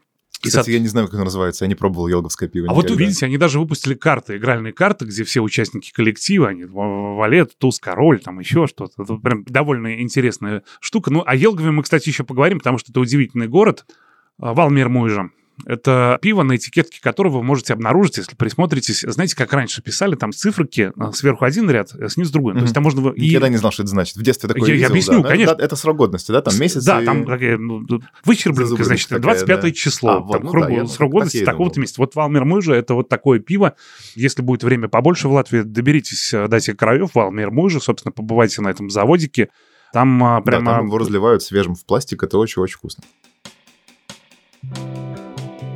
Кстати, 0.49 0.71
я 0.71 0.79
не 0.79 0.87
знаю, 0.87 1.07
как 1.07 1.15
оно 1.15 1.25
называется, 1.25 1.65
я 1.65 1.69
не 1.69 1.75
пробовал 1.75 2.07
елговское 2.07 2.49
пиво 2.49 2.67
А 2.69 2.73
вот 2.73 2.85
никогда. 2.85 3.03
увидите, 3.03 3.25
они 3.25 3.37
даже 3.37 3.59
выпустили 3.59 3.93
карты, 3.93 4.37
игральные 4.37 4.73
карты, 4.73 5.05
где 5.05 5.23
все 5.23 5.41
участники 5.41 5.91
коллектива, 5.91 6.49
они 6.49 6.65
Валет, 6.65 7.57
Туз, 7.57 7.79
Король, 7.79 8.19
там 8.21 8.39
еще 8.39 8.67
что-то. 8.67 9.03
Это 9.03 9.15
прям 9.15 9.43
довольно 9.45 10.01
интересная 10.01 10.63
штука. 10.79 11.11
Ну, 11.11 11.23
о 11.25 11.35
Елгове 11.35 11.71
мы, 11.71 11.83
кстати, 11.83 12.09
еще 12.09 12.23
поговорим, 12.23 12.59
потому 12.59 12.77
что 12.77 12.91
это 12.91 12.99
удивительный 12.99 13.47
город. 13.47 13.85
А, 14.39 14.53
Валмир 14.53 14.89
Муйжа. 14.89 15.29
Это 15.65 16.19
пиво, 16.21 16.43
на 16.43 16.57
этикетке 16.57 16.99
которого 17.01 17.37
вы 17.37 17.43
можете 17.43 17.73
обнаружить, 17.73 18.17
если 18.17 18.35
присмотритесь. 18.35 19.01
Знаете, 19.07 19.35
как 19.35 19.53
раньше 19.53 19.81
писали, 19.81 20.15
там 20.15 20.33
циферки, 20.33 20.91
а, 20.97 21.11
сверху 21.13 21.45
один 21.45 21.69
ряд, 21.69 21.93
а 21.93 22.09
снизу 22.09 22.33
другой. 22.33 22.53
То 22.53 22.57
Мгм. 22.57 22.63
есть 22.65 22.73
там 22.73 22.83
можно... 22.83 23.09
и- 23.11 23.29
Никогда 23.29 23.49
не 23.49 23.57
знал, 23.57 23.71
что 23.71 23.83
это 23.83 23.89
значит. 23.91 24.15
В 24.17 24.21
детстве 24.21 24.49
такое 24.49 24.67
Я- 24.67 24.73
я 24.75 24.79
видел, 24.81 24.91
объясню, 24.91 25.21
да. 25.23 25.29
конечно. 25.29 25.55
Да, 25.55 25.63
Это 25.63 25.75
срок 25.75 25.97
годности, 25.97 26.31
да? 26.31 26.41
Там 26.41 26.59
месяц 26.59 26.83
Да, 26.83 27.01
и- 27.01 27.05
там 27.05 27.25
такая, 27.25 27.57
ну, 27.57 27.85
тут 27.85 28.03
выщербленка, 28.25 28.63
Зазубренка 28.65 28.87
значит, 28.87 29.09
такая, 29.09 29.21
25 29.21 29.61
да. 29.61 29.71
число. 29.71 30.09
А, 30.11 30.19
вот, 30.19 30.33
там 30.33 30.43
ну 30.43 30.51
круг- 30.51 30.65
да, 30.67 30.73
я 30.73 30.85
срок 30.87 30.97
так 30.97 31.09
годности 31.11 31.37
и 31.37 31.45
такого-то 31.45 31.79
месяца. 31.79 32.01
Вот 32.01 32.15
Валмир 32.15 32.45
Мужа 32.45 32.73
это 32.73 32.93
вот 32.93 33.07
такое 33.09 33.39
пиво. 33.39 33.75
Если 34.15 34.41
будет 34.41 34.63
время 34.63 34.87
побольше 34.89 35.27
в 35.29 35.33
Латвии, 35.33 35.61
доберитесь 35.61 36.33
э, 36.33 36.47
до 36.47 36.57
этих 36.57 36.75
краев, 36.77 37.11
Валмир 37.15 37.51
Мужа, 37.51 37.79
собственно, 37.79 38.11
побывайте 38.11 38.61
на 38.61 38.67
этом 38.69 38.89
заводике. 38.89 39.49
Там 39.93 40.21
а, 40.23 40.37
Да, 40.37 40.41
прямо... 40.41 40.73
там 40.73 40.87
его 40.87 40.97
разливают 40.97 41.41
свежим 41.43 41.75
в 41.75 41.85
пластик, 41.85 42.23
это 42.23 42.37
очень-очень 42.37 42.75
вкусно. 42.75 43.03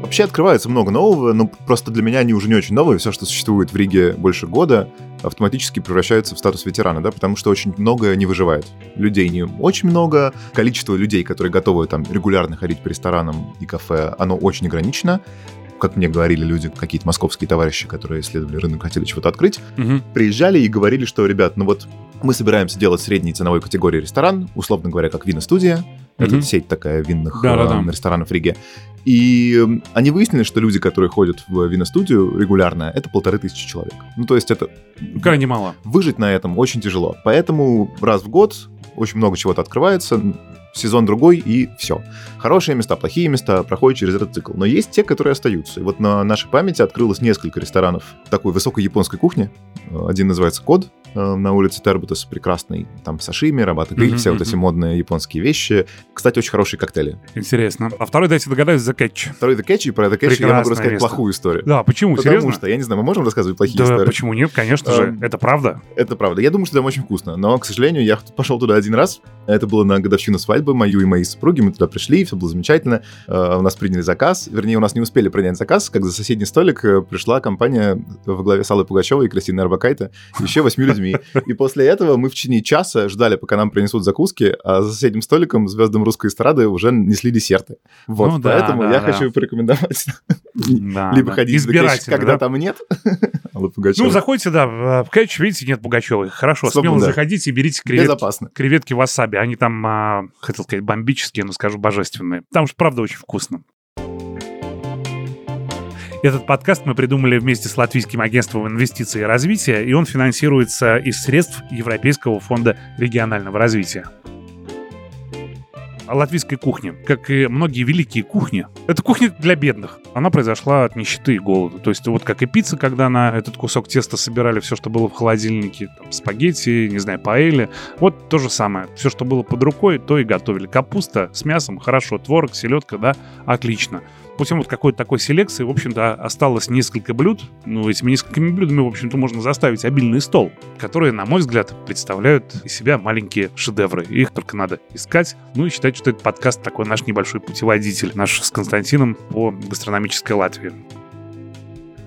Вообще 0.10 0.24
открывается 0.24 0.70
много 0.70 0.90
нового, 0.90 1.34
но 1.34 1.46
просто 1.68 1.92
для 1.92 2.02
меня 2.02 2.18
они 2.18 2.34
уже 2.34 2.48
не 2.50 2.56
очень 2.56 2.74
новые. 2.74 2.98
Все, 2.98 3.12
что 3.12 3.28
существует 3.28 3.72
в 3.72 3.76
Риге 3.76 4.14
больше 4.14 4.48
года, 4.48 4.90
автоматически 5.22 5.82
превращается 5.82 6.34
в 6.34 6.40
статус 6.40 6.66
ветерана, 6.66 7.00
да, 7.04 7.12
потому 7.12 7.36
что 7.36 7.52
очень 7.52 7.76
многое 7.78 8.16
не 8.16 8.26
выживает. 8.26 8.66
Людей 8.96 9.30
не 9.30 9.44
очень 9.44 9.88
много, 9.88 10.34
количество 10.56 10.96
людей, 10.96 11.24
которые 11.24 11.52
готовы 11.54 11.86
там 11.86 12.04
регулярно 12.10 12.56
ходить 12.58 12.80
по 12.80 12.88
ресторанам 12.88 13.54
и 13.60 13.68
кафе, 13.68 14.16
оно 14.18 14.36
очень 14.36 14.66
ограничено. 14.66 15.22
Как 15.80 15.96
мне 15.96 16.10
говорили 16.10 16.44
люди, 16.44 16.70
какие-то 16.76 17.06
московские 17.06 17.48
товарищи, 17.48 17.88
которые 17.88 18.22
исследовали 18.22 18.56
рынок, 18.58 18.82
хотели 18.82 19.06
чего-то 19.06 19.30
открыть, 19.30 19.60
Мгм. 19.78 20.02
приезжали 20.16 20.58
и 20.58 20.68
говорили, 20.68 21.06
что, 21.06 21.24
ребят, 21.28 21.56
ну 21.56 21.66
вот 21.66 21.88
мы 22.24 22.34
собираемся 22.34 22.80
делать 22.80 23.00
средней 23.00 23.34
ценовой 23.34 23.62
категории 23.62 24.02
ресторан, 24.02 24.50
условно 24.56 24.90
говоря, 24.90 25.10
как 25.12 25.28
виностудия. 25.28 25.86
Это 26.18 26.34
Мгм. 26.34 26.42
сеть 26.42 26.68
такая 26.68 27.02
винных 27.02 27.40
Да-да-да. 27.44 27.82
э, 27.86 27.92
ресторанов 27.92 28.28
в 28.30 28.32
Риге. 28.34 28.58
И 29.10 29.82
они 29.96 30.12
выяснили, 30.12 30.44
что 30.44 30.60
люди, 30.60 30.78
которые 30.78 31.10
ходят 31.10 31.44
в 31.48 31.66
виностудию 31.66 32.38
регулярно, 32.38 32.92
это 32.96 33.10
полторы 33.10 33.40
тысячи 33.40 33.68
человек. 33.68 33.96
Ну, 34.18 34.26
то 34.26 34.36
есть 34.36 34.52
это 34.52 34.68
Крайне 35.24 35.48
мало. 35.48 35.74
выжить 35.84 36.20
на 36.20 36.32
этом 36.32 36.60
очень 36.60 36.80
тяжело. 36.80 37.16
Поэтому 37.24 37.92
раз 38.02 38.22
в 38.22 38.30
год 38.30 38.70
очень 38.96 39.18
много 39.18 39.36
чего-то 39.36 39.62
открывается, 39.62 40.22
сезон 40.76 41.08
другой 41.08 41.38
и 41.38 41.72
все. 41.80 42.04
Хорошие 42.38 42.76
места, 42.76 42.96
плохие 42.96 43.30
места 43.30 43.64
проходят 43.64 43.98
через 43.98 44.14
этот 44.14 44.36
цикл. 44.36 44.52
Но 44.56 44.64
есть 44.66 44.92
те, 44.92 45.04
которые 45.04 45.32
остаются. 45.32 45.80
И 45.80 45.84
вот 45.84 46.00
на 46.00 46.24
нашей 46.24 46.48
памяти 46.48 46.84
открылось 46.84 47.20
несколько 47.20 47.60
ресторанов 47.60 48.04
такой 48.30 48.54
высокой 48.54 48.84
японской 48.84 49.18
кухни. 49.18 49.50
Э, 49.90 50.06
Один 50.08 50.28
называется 50.28 50.62
Код 50.62 50.88
на 51.16 51.54
улице 51.54 51.82
Тербутас, 51.82 52.26
прекрасный. 52.26 52.88
Там 53.04 53.20
сашими, 53.20 53.62
рабата 53.62 53.96
гриль, 53.96 54.10
Мгм, 54.10 54.18
все 54.18 54.32
вот 54.32 54.42
эти 54.42 54.56
модные 54.56 54.98
японские 54.98 55.44
вещи. 55.44 55.86
Кстати, 56.14 56.40
очень 56.40 56.52
хорошие 56.52 56.80
коктейли. 56.80 57.18
Интересно. 57.36 57.90
А 58.00 58.06
второй, 58.06 58.28
дайте 58.30 58.50
догадаюсь, 58.50 58.82
The 58.82 58.96
Catch. 58.96 59.34
Второй 59.34 59.56
The 59.56 59.66
Catch, 59.66 59.88
и 59.88 59.92
про 59.92 60.08
The 60.08 60.12
Catch 60.12 60.24
я 60.24 60.30
Прекрасное 60.30 60.56
могу 60.58 60.70
рассказать 60.70 60.92
место. 60.94 61.08
плохую 61.08 61.34
историю. 61.34 61.64
Да, 61.66 61.84
почему? 61.84 62.16
Потому 62.16 62.32
Серьезно? 62.34 62.54
что, 62.54 62.68
я 62.68 62.76
не 62.78 62.84
знаю, 62.84 63.00
мы 63.00 63.06
можем 63.06 63.24
рассказывать 63.26 63.58
плохие 63.58 63.78
Да, 63.78 63.86
истории? 63.86 64.06
почему 64.06 64.34
нет? 64.34 64.52
Конечно 64.54 64.94
же, 64.94 65.04
Эм, 65.04 65.20
это 65.22 65.38
правда. 65.38 65.82
Это 65.96 66.16
правда. 66.16 66.42
Я 66.42 66.52
думаю, 66.52 66.66
что 66.66 66.76
там 66.78 66.86
очень 66.86 67.04
вкусно. 67.04 67.36
Но, 67.38 67.58
к 67.58 67.66
сожалению, 67.66 68.04
я 68.04 68.18
пошел 68.36 68.60
туда 68.60 68.76
один 68.76 68.94
раз. 68.96 69.22
Это 69.48 69.66
было 69.68 69.84
на 69.84 70.00
годовщину 70.00 70.38
свадьбы 70.40 70.74
мою 70.76 71.00
и 71.02 71.06
моей 71.06 71.24
супруги. 71.24 71.62
Мы 71.62 71.72
туда 71.72 71.88
пришли, 71.88 72.24
все 72.26 72.36
было 72.36 72.50
замечательно. 72.50 73.02
Э, 73.28 73.58
У 73.58 73.62
нас 73.62 73.76
приняли 73.76 74.02
заказ. 74.02 74.48
Вернее, 74.52 74.78
у 74.78 74.82
нас 74.82 74.96
не 74.96 75.02
успели 75.02 75.30
принять 75.30 75.58
заказ, 75.58 75.90
как 75.90 76.04
за 76.06 76.12
соседний 76.12 76.46
столик 76.46 76.84
э, 76.86 77.02
пришла 77.02 77.40
компания 77.40 78.02
во 78.26 78.44
главе 78.44 78.64
с 78.64 78.72
Аллой 78.72 78.86
Пугачевой 78.86 79.26
и 79.26 79.30
Кристиной 79.30 79.64
Арбакайте, 79.64 80.12
еще 80.40 80.62
восьми 80.62 80.86
людьми. 81.00 81.16
И 81.48 81.54
после 81.54 81.86
этого 81.88 82.18
мы 82.18 82.30
в 82.30 82.34
течение 82.34 82.62
часа 82.62 83.10
ждали, 83.10 83.36
пока 83.36 83.58
нам 83.58 83.72
принесут 83.72 84.04
закуски, 84.04 84.56
а 84.64 84.82
за 84.82 84.92
соседним 84.94 85.22
столиком 85.22 85.68
звездам 85.68 86.04
русской 86.04 86.28
эстрады 86.28 86.68
уже 86.68 86.92
несли 86.92 87.32
десерты. 87.32 87.78
Вот, 88.08 88.32
Ну 88.32 88.42
поэтому 88.42 88.84
да, 88.84 88.92
я 88.94 89.00
да. 89.00 89.12
хочу 89.12 89.32
порекомендовать 89.32 90.06
Да, 90.56 91.12
либо 91.16 91.30
да. 91.30 91.36
ходить 91.36 91.56
Избирательно, 91.56 92.18
когда 92.18 92.34
да? 92.34 92.40
там 92.40 92.56
нет 92.56 92.78
Аллы 93.54 93.70
Пугачевой. 93.70 94.08
Ну, 94.08 94.14
заходите, 94.14 94.50
да, 94.50 94.68
в 94.68 95.00
в 95.00 95.16
Catch, 95.16 95.42
видите, 95.42 95.66
нет 95.66 95.82
Пугачевой. 95.82 96.30
Хорошо, 96.30 96.70
Свобода. 96.70 96.96
смело 96.96 97.06
заходите 97.06 97.50
и 97.50 97.54
берите 97.54 97.82
креветки. 97.84 98.06
Безопасно. 98.06 98.50
Креветки 98.54 98.94
васаби, 98.94 99.38
они 99.38 99.56
там, 99.56 99.86
а, 99.86 100.24
хотел 100.40 100.64
сказать, 100.66 100.84
бомбические, 100.84 101.46
но 101.46 101.52
скажу 101.52 101.78
божественные. 101.78 102.44
Там 102.52 102.68
же, 102.68 102.74
правда, 102.76 103.02
очень 103.02 103.18
вкусно. 103.18 103.64
Этот 106.22 106.46
подкаст 106.46 106.86
мы 106.86 106.96
придумали 106.96 107.38
вместе 107.38 107.70
с 107.70 107.78
Латвийским 107.78 108.20
агентством 108.20 108.68
инвестиций 108.68 109.22
и 109.22 109.24
развития, 109.24 109.84
и 109.86 109.94
он 109.94 110.06
финансируется 110.06 110.98
из 110.98 111.22
средств 111.24 111.64
Европейского 111.72 112.42
фонда 112.42 112.78
регионального 112.98 113.58
развития 113.58 114.06
латвийской 116.12 116.56
кухни, 116.56 116.92
как 117.06 117.30
и 117.30 117.48
многие 117.48 117.84
великие 117.84 118.24
кухни, 118.24 118.66
это 118.88 119.04
кухня 119.04 119.30
для 119.38 119.56
бедных. 119.56 120.00
Она 120.16 120.32
произошла 120.32 120.86
от 120.86 120.96
нищеты 120.96 121.36
и 121.36 121.40
голода. 121.40 121.78
То 121.78 121.92
есть 121.92 122.08
вот 122.08 122.24
как 122.24 122.42
и 122.42 122.48
пицца, 122.48 122.78
когда 122.78 123.10
на 123.10 123.30
этот 123.38 123.58
кусок 123.58 123.88
теста 123.88 124.18
собирали 124.18 124.60
все, 124.60 124.76
что 124.76 124.90
было 124.90 125.08
в 125.08 125.14
холодильнике, 125.14 125.88
там, 125.98 126.12
спагетти, 126.12 126.90
не 126.92 126.98
знаю, 126.98 127.20
паэли. 127.20 127.70
Вот 128.00 128.28
то 128.28 128.40
же 128.40 128.50
самое. 128.50 128.88
Все, 128.96 129.12
что 129.12 129.24
было 129.24 129.44
под 129.44 129.62
рукой, 129.62 130.00
то 130.00 130.18
и 130.18 130.24
готовили. 130.24 130.66
Капуста 130.66 131.30
с 131.32 131.46
мясом, 131.46 131.78
хорошо, 131.78 132.18
творог, 132.18 132.56
селедка, 132.56 132.98
да, 132.98 133.16
отлично 133.46 134.02
путем 134.40 134.60
вот 134.60 134.68
какой-то 134.68 134.98
такой 134.98 135.20
селекции, 135.20 135.66
в 135.66 135.70
общем-то, 135.70 136.14
осталось 136.14 136.70
несколько 136.70 137.14
блюд. 137.14 137.42
Ну, 137.66 137.90
этими 137.90 138.12
несколькими 138.12 138.52
блюдами, 138.52 138.80
в 138.80 138.88
общем-то, 138.88 139.18
можно 139.18 139.42
заставить 139.42 139.84
обильный 139.84 140.22
стол, 140.22 140.54
которые, 140.78 141.12
на 141.12 141.26
мой 141.26 141.42
взгляд, 141.42 141.76
представляют 141.86 142.56
из 142.64 142.74
себя 142.74 142.98
маленькие 142.98 143.50
шедевры. 143.56 144.06
Их 144.06 144.32
только 144.32 144.56
надо 144.56 144.80
искать. 144.94 145.36
Ну 145.56 145.66
и 145.66 145.70
считать, 145.70 145.98
что 145.98 146.12
этот 146.12 146.24
подкаст 146.24 146.64
такой 146.64 146.86
наш 146.86 147.06
небольшой 147.06 147.42
путеводитель, 147.42 148.14
наш 148.16 148.42
с 148.42 148.50
Константином 148.50 149.16
по 149.16 149.52
гастрономической 149.52 150.38
Латвии. 150.38 150.72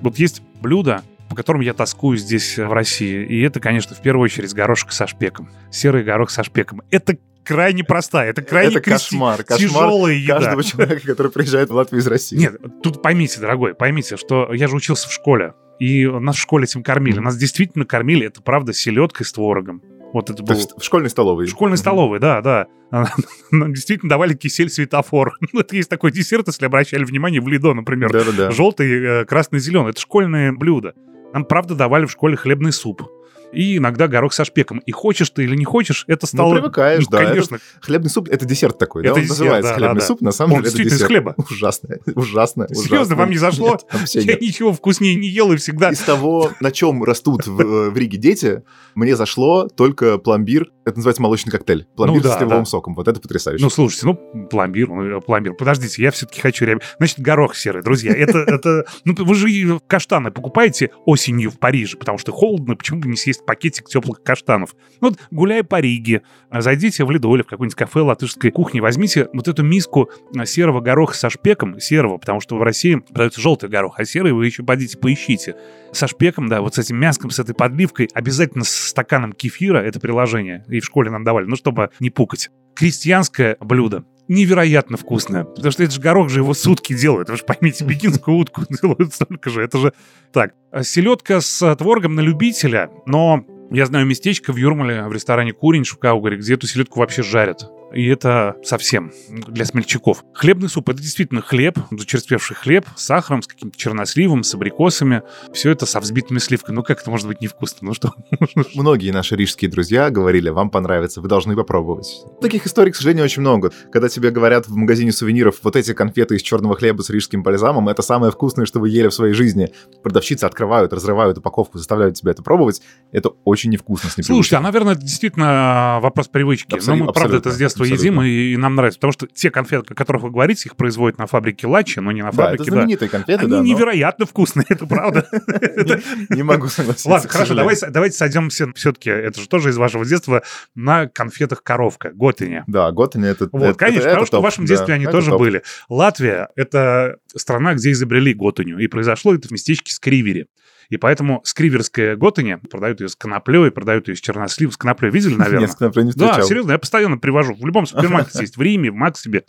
Вот 0.00 0.18
есть 0.18 0.40
блюдо, 0.62 1.02
по 1.28 1.36
которым 1.36 1.60
я 1.60 1.74
тоскую 1.74 2.16
здесь, 2.16 2.56
в 2.56 2.72
России. 2.72 3.26
И 3.26 3.42
это, 3.42 3.60
конечно, 3.60 3.94
в 3.94 4.00
первую 4.00 4.24
очередь 4.24 4.54
горошек 4.54 4.90
со 4.92 5.06
шпеком. 5.06 5.50
Серый 5.70 6.02
горох 6.02 6.30
со 6.30 6.42
шпеком. 6.44 6.80
Это 6.90 7.18
крайне 7.44 7.84
простая. 7.84 8.30
Это 8.30 8.42
крайне 8.42 8.76
это 8.76 8.90
кошмар, 8.90 9.42
кошмар 9.44 9.58
тяжелая 9.58 10.14
еда. 10.14 10.34
каждого 10.34 10.64
человека, 10.64 11.06
который 11.06 11.32
приезжает 11.32 11.70
в 11.70 11.74
Латвию 11.74 12.00
из 12.00 12.06
России. 12.06 12.36
Нет, 12.36 12.56
тут 12.82 13.02
поймите, 13.02 13.40
дорогой, 13.40 13.74
поймите, 13.74 14.16
что 14.16 14.52
я 14.52 14.68
же 14.68 14.76
учился 14.76 15.08
в 15.08 15.12
школе. 15.12 15.54
И 15.78 16.06
нас 16.06 16.36
в 16.36 16.40
школе 16.40 16.64
этим 16.64 16.82
кормили. 16.82 17.18
Нас 17.18 17.36
действительно 17.36 17.84
кормили, 17.84 18.26
это 18.26 18.40
правда, 18.40 18.72
селедкой 18.72 19.26
с 19.26 19.32
творогом. 19.32 19.82
Вот 20.12 20.28
это 20.28 20.42
было... 20.42 20.58
в 20.76 20.84
школьной 20.84 21.10
столовой. 21.10 21.46
В 21.46 21.50
школьной 21.50 21.78
столовой, 21.78 22.20
да, 22.20 22.40
да. 22.42 22.66
Нам 23.50 23.72
действительно 23.72 24.10
давали 24.10 24.34
кисель 24.34 24.68
светофор. 24.68 25.32
Это 25.54 25.74
есть 25.74 25.88
такой 25.88 26.12
десерт, 26.12 26.46
если 26.48 26.66
обращали 26.66 27.04
внимание, 27.04 27.40
в 27.40 27.48
Лидо, 27.48 27.72
например. 27.72 28.12
Да-да-да. 28.12 28.50
Желтый, 28.50 29.22
э, 29.22 29.24
красный, 29.24 29.58
зеленый. 29.58 29.90
Это 29.90 30.00
школьное 30.00 30.52
блюдо. 30.52 30.94
Нам, 31.32 31.46
правда, 31.46 31.74
давали 31.74 32.04
в 32.04 32.10
школе 32.10 32.36
хлебный 32.36 32.72
суп 32.72 33.02
и 33.52 33.76
иногда 33.76 34.08
горох 34.08 34.32
со 34.32 34.44
шпеком. 34.44 34.78
И 34.78 34.92
хочешь 34.92 35.30
ты 35.30 35.44
или 35.44 35.56
не 35.56 35.64
хочешь, 35.64 36.04
это 36.08 36.26
стало... 36.26 36.54
Ну, 36.54 36.60
привыкаешь, 36.60 37.04
ну, 37.04 37.10
да. 37.10 37.24
Конечно. 37.24 37.56
Это, 37.56 37.64
хлебный 37.80 38.10
суп— 38.10 38.28
это 38.30 38.44
десерт 38.44 38.78
такой, 38.78 39.02
это 39.02 39.14
да? 39.14 39.14
Он 39.14 39.20
десерт, 39.20 39.38
называется 39.38 39.70
да, 39.70 39.76
хлебный 39.76 40.00
да, 40.00 40.06
суп, 40.06 40.20
на 40.20 40.32
самом 40.32 40.52
Он 40.54 40.62
деле 40.62 40.68
это 40.68 40.82
действительно 40.82 41.08
десерт. 41.08 41.10
из 41.10 41.34
хлеба. 41.34 41.34
Ужасно, 41.50 41.88
ужасно, 42.14 42.66
Серьезно, 42.74 43.16
вам 43.16 43.30
не 43.30 43.38
зашло? 43.38 43.78
Нет, 43.92 44.14
Я 44.14 44.32
нет. 44.32 44.40
ничего 44.40 44.72
вкуснее 44.72 45.14
не 45.14 45.28
ел 45.28 45.52
и 45.52 45.56
всегда... 45.56 45.90
Из 45.90 46.00
того, 46.00 46.50
на 46.60 46.70
чем 46.70 47.04
растут 47.04 47.46
в, 47.46 47.60
э, 47.60 47.90
в 47.90 47.96
Риге 47.96 48.18
дети, 48.18 48.62
мне 48.94 49.16
зашло 49.16 49.68
только 49.68 50.18
пломбир. 50.18 50.70
Это 50.84 50.96
называется 50.96 51.22
молочный 51.22 51.52
коктейль. 51.52 51.86
Пломбир 51.96 52.22
Ну 52.22 52.22
да, 52.22 52.34
с 52.34 52.38
сливовым 52.38 52.64
да. 52.64 52.70
соком. 52.70 52.94
Вот 52.94 53.08
это 53.08 53.20
потрясающе. 53.20 53.62
Ну, 53.62 53.70
слушайте, 53.70 54.06
ну, 54.06 54.46
пломбир, 54.48 54.88
ну, 54.88 55.20
пломбир. 55.20 55.54
Подождите, 55.54 56.02
я 56.02 56.10
все-таки 56.10 56.40
хочу... 56.40 56.66
Значит, 56.98 57.20
горох 57.20 57.54
серый, 57.54 57.82
друзья. 57.82 58.12
Это, 58.12 58.38
это... 58.46 58.84
Ну, 59.04 59.14
вы 59.16 59.34
же 59.34 59.80
каштаны 59.86 60.30
покупаете 60.30 60.90
осенью 61.04 61.50
в 61.50 61.58
Париже, 61.58 61.96
потому 61.96 62.18
что 62.18 62.32
холодно, 62.32 62.76
почему 62.76 63.00
бы 63.00 63.08
не 63.08 63.16
съесть 63.16 63.41
пакетик 63.46 63.88
теплых 63.88 64.22
каштанов? 64.22 64.74
Ну, 65.00 65.08
вот, 65.08 65.18
гуляя 65.30 65.62
по 65.62 65.80
Риге, 65.80 66.22
зайдите 66.50 67.04
в 67.04 67.10
Лидо 67.10 67.28
в 67.28 67.44
какое-нибудь 67.44 67.74
кафе 67.74 68.00
латышской 68.00 68.50
кухни, 68.50 68.80
возьмите 68.80 69.28
вот 69.32 69.48
эту 69.48 69.62
миску 69.62 70.10
а, 70.36 70.44
серого 70.46 70.80
гороха 70.80 71.14
со 71.14 71.30
шпеком, 71.30 71.78
серого, 71.80 72.18
потому 72.18 72.40
что 72.40 72.56
в 72.56 72.62
России 72.62 72.96
продается 72.96 73.40
желтый 73.40 73.68
горох, 73.68 73.98
а 73.98 74.04
серый 74.04 74.32
вы 74.32 74.46
еще 74.46 74.62
пойдите 74.62 74.98
поищите. 74.98 75.56
Со 75.92 76.06
шпеком, 76.06 76.48
да, 76.48 76.60
вот 76.60 76.74
с 76.74 76.78
этим 76.78 76.96
мяском, 76.98 77.30
с 77.30 77.38
этой 77.38 77.54
подливкой, 77.54 78.08
обязательно 78.14 78.64
с 78.64 78.70
стаканом 78.70 79.32
кефира, 79.32 79.78
это 79.78 80.00
приложение, 80.00 80.64
и 80.68 80.80
в 80.80 80.84
школе 80.84 81.10
нам 81.10 81.24
давали, 81.24 81.46
ну, 81.46 81.56
чтобы 81.56 81.90
не 82.00 82.10
пукать. 82.10 82.50
Крестьянское 82.74 83.56
блюдо 83.60 84.04
невероятно 84.28 84.96
вкусное. 84.96 85.44
Потому 85.44 85.70
что 85.72 85.82
это 85.82 85.92
же 85.92 86.00
горох 86.00 86.28
же 86.28 86.40
его 86.40 86.54
сутки 86.54 86.94
делают. 86.94 87.28
Вы 87.28 87.36
же 87.36 87.44
поймите, 87.44 87.84
пекинскую 87.84 88.36
утку 88.36 88.62
делают 88.82 89.14
столько 89.14 89.50
же. 89.50 89.62
Это 89.62 89.78
же 89.78 89.92
так. 90.32 90.54
Селедка 90.82 91.40
с 91.40 91.74
творогом 91.76 92.14
на 92.14 92.20
любителя, 92.20 92.90
но 93.06 93.44
я 93.70 93.86
знаю 93.86 94.06
местечко 94.06 94.52
в 94.52 94.56
Юрмале, 94.56 95.04
в 95.04 95.12
ресторане 95.12 95.52
Курень 95.52 95.84
в 95.84 95.98
где 96.36 96.54
эту 96.54 96.66
селедку 96.66 97.00
вообще 97.00 97.22
жарят. 97.22 97.70
И 97.94 98.06
это 98.06 98.56
совсем 98.62 99.12
для 99.28 99.64
смельчаков. 99.64 100.24
Хлебный 100.34 100.68
суп— 100.68 100.88
это 100.90 101.00
действительно 101.00 101.42
хлеб, 101.42 101.78
зачерствевший 101.90 102.56
хлеб 102.56 102.86
с 102.96 103.04
сахаром, 103.04 103.42
с 103.42 103.46
каким-то 103.46 103.78
черносливом, 103.78 104.42
с 104.42 104.54
абрикосами. 104.54 105.22
Все 105.52 105.70
это 105.70 105.86
со 105.86 106.00
взбитыми 106.00 106.38
сливками. 106.38 106.76
Ну 106.76 106.82
как 106.82 107.00
это 107.00 107.10
может 107.10 107.26
быть 107.26 107.40
невкусно? 107.40 107.88
Ну 107.88 107.94
что? 107.94 108.14
Многие 108.74 109.10
наши 109.10 109.36
рижские 109.36 109.70
друзья 109.70 110.10
говорили, 110.10 110.48
вам 110.48 110.70
понравится, 110.70 111.20
вы 111.20 111.28
должны 111.28 111.54
попробовать. 111.54 112.24
Таких 112.40 112.66
историй, 112.66 112.92
к 112.92 112.96
сожалению, 112.96 113.24
очень 113.24 113.42
много. 113.42 113.72
Когда 113.90 114.08
тебе 114.08 114.30
говорят 114.30 114.68
в 114.68 114.74
магазине 114.74 115.12
сувениров, 115.12 115.56
вот 115.62 115.76
эти 115.76 115.92
конфеты 115.92 116.36
из 116.36 116.42
черного 116.42 116.76
хлеба 116.76 117.02
с 117.02 117.10
рижским 117.10 117.42
бальзамом, 117.42 117.88
это 117.88 118.02
самое 118.02 118.32
вкусное, 118.32 118.66
что 118.66 118.80
вы 118.80 118.88
ели 118.88 119.08
в 119.08 119.14
своей 119.14 119.34
жизни. 119.34 119.72
Продавщицы 120.02 120.44
открывают, 120.44 120.92
разрывают 120.92 121.38
упаковку, 121.38 121.78
заставляют 121.78 122.16
тебя 122.16 122.32
это 122.32 122.42
пробовать. 122.42 122.82
Это 123.12 123.30
очень 123.44 123.70
невкусно 123.70 124.10
с 124.10 124.22
Слушайте, 124.22 124.56
а, 124.56 124.60
наверное, 124.60 124.94
это 124.94 125.02
действительно 125.02 125.98
вопрос 126.00 126.28
привычки. 126.28 126.74
Абсолютно, 126.74 127.04
Но 127.04 127.10
мы, 127.10 127.12
правда, 127.12 127.36
это 127.36 127.50
с 127.50 127.56
детства 127.56 127.81
абсолютно. 127.82 128.04
едим, 128.04 128.22
и, 128.22 128.52
и 128.54 128.56
нам 128.56 128.74
нравится. 128.74 128.98
Потому 128.98 129.12
что 129.12 129.26
те 129.26 129.50
конфеты, 129.50 129.92
о 129.92 129.94
которых 129.94 130.22
вы 130.22 130.30
говорите, 130.30 130.68
их 130.68 130.76
производят 130.76 131.18
на 131.18 131.26
фабрике 131.26 131.66
Лачи, 131.66 132.00
но 132.00 132.12
не 132.12 132.22
на 132.22 132.30
Да, 132.32 132.44
это 132.44 132.56
фабрике, 132.58 132.70
да. 132.70 132.76
знаменитые 132.76 133.08
конфеты, 133.08 133.40
Они 133.42 133.50
да, 133.50 133.56
но 133.58 133.62
невероятно 133.62 134.26
вкусные, 134.26 134.66
это 134.68 134.86
правда. 134.86 135.26
не- 136.30 136.42
могу 136.42 136.68
согласиться. 136.68 137.08
Ладно, 137.08 137.28
хорошо, 137.28 137.54
давайте, 137.54 138.16
сойдемся 138.16 138.72
все-таки, 138.74 139.10
это 139.10 139.40
же 139.40 139.48
тоже 139.48 139.70
из 139.70 139.76
вашего 139.76 140.04
детства, 140.04 140.42
на 140.74 141.06
конфетах 141.08 141.62
коровка, 141.62 142.10
Готине. 142.14 142.64
Да, 142.66 142.90
Готани 142.92 143.28
это... 143.28 143.48
Вот, 143.52 143.76
конечно, 143.76 144.08
потому 144.08 144.26
что 144.26 144.40
в 144.40 144.42
вашем 144.42 144.64
детстве 144.64 144.94
они 144.94 145.06
тоже 145.06 145.36
были. 145.36 145.62
Латвия— 145.88 146.48
это 146.56 147.16
страна, 147.34 147.74
где 147.74 147.92
изобрели 147.92 148.34
Готыню, 148.34 148.78
и 148.78 148.86
произошло 148.86 149.34
это 149.34 149.48
в 149.48 149.50
местечке 149.50 149.92
Скривери. 149.92 150.46
И 150.88 150.96
поэтому 150.96 151.40
скриверская 151.44 152.16
Готыня, 152.16 152.58
продают 152.58 153.00
ее 153.00 153.08
с 153.08 153.16
коноплей, 153.16 153.70
продают 153.70 154.08
ее 154.08 154.16
с 154.16 154.20
черносливом. 154.20 154.72
С 154.72 154.76
коноплей 154.76 155.10
видели, 155.10 155.34
наверное? 155.36 155.68
Нет, 155.68 155.80
например, 155.80 156.06
не 156.06 156.12
Да, 156.12 156.28
встречал. 156.28 156.48
серьезно, 156.48 156.72
я 156.72 156.78
постоянно 156.78 157.18
привожу. 157.18 157.54
В 157.54 157.64
любом 157.66 157.86
супермаркете 157.86 158.38
есть, 158.40 158.56
в 158.56 158.62
Риме, 158.62 158.90
в 158.90 158.94
Максибе. 158.94 159.44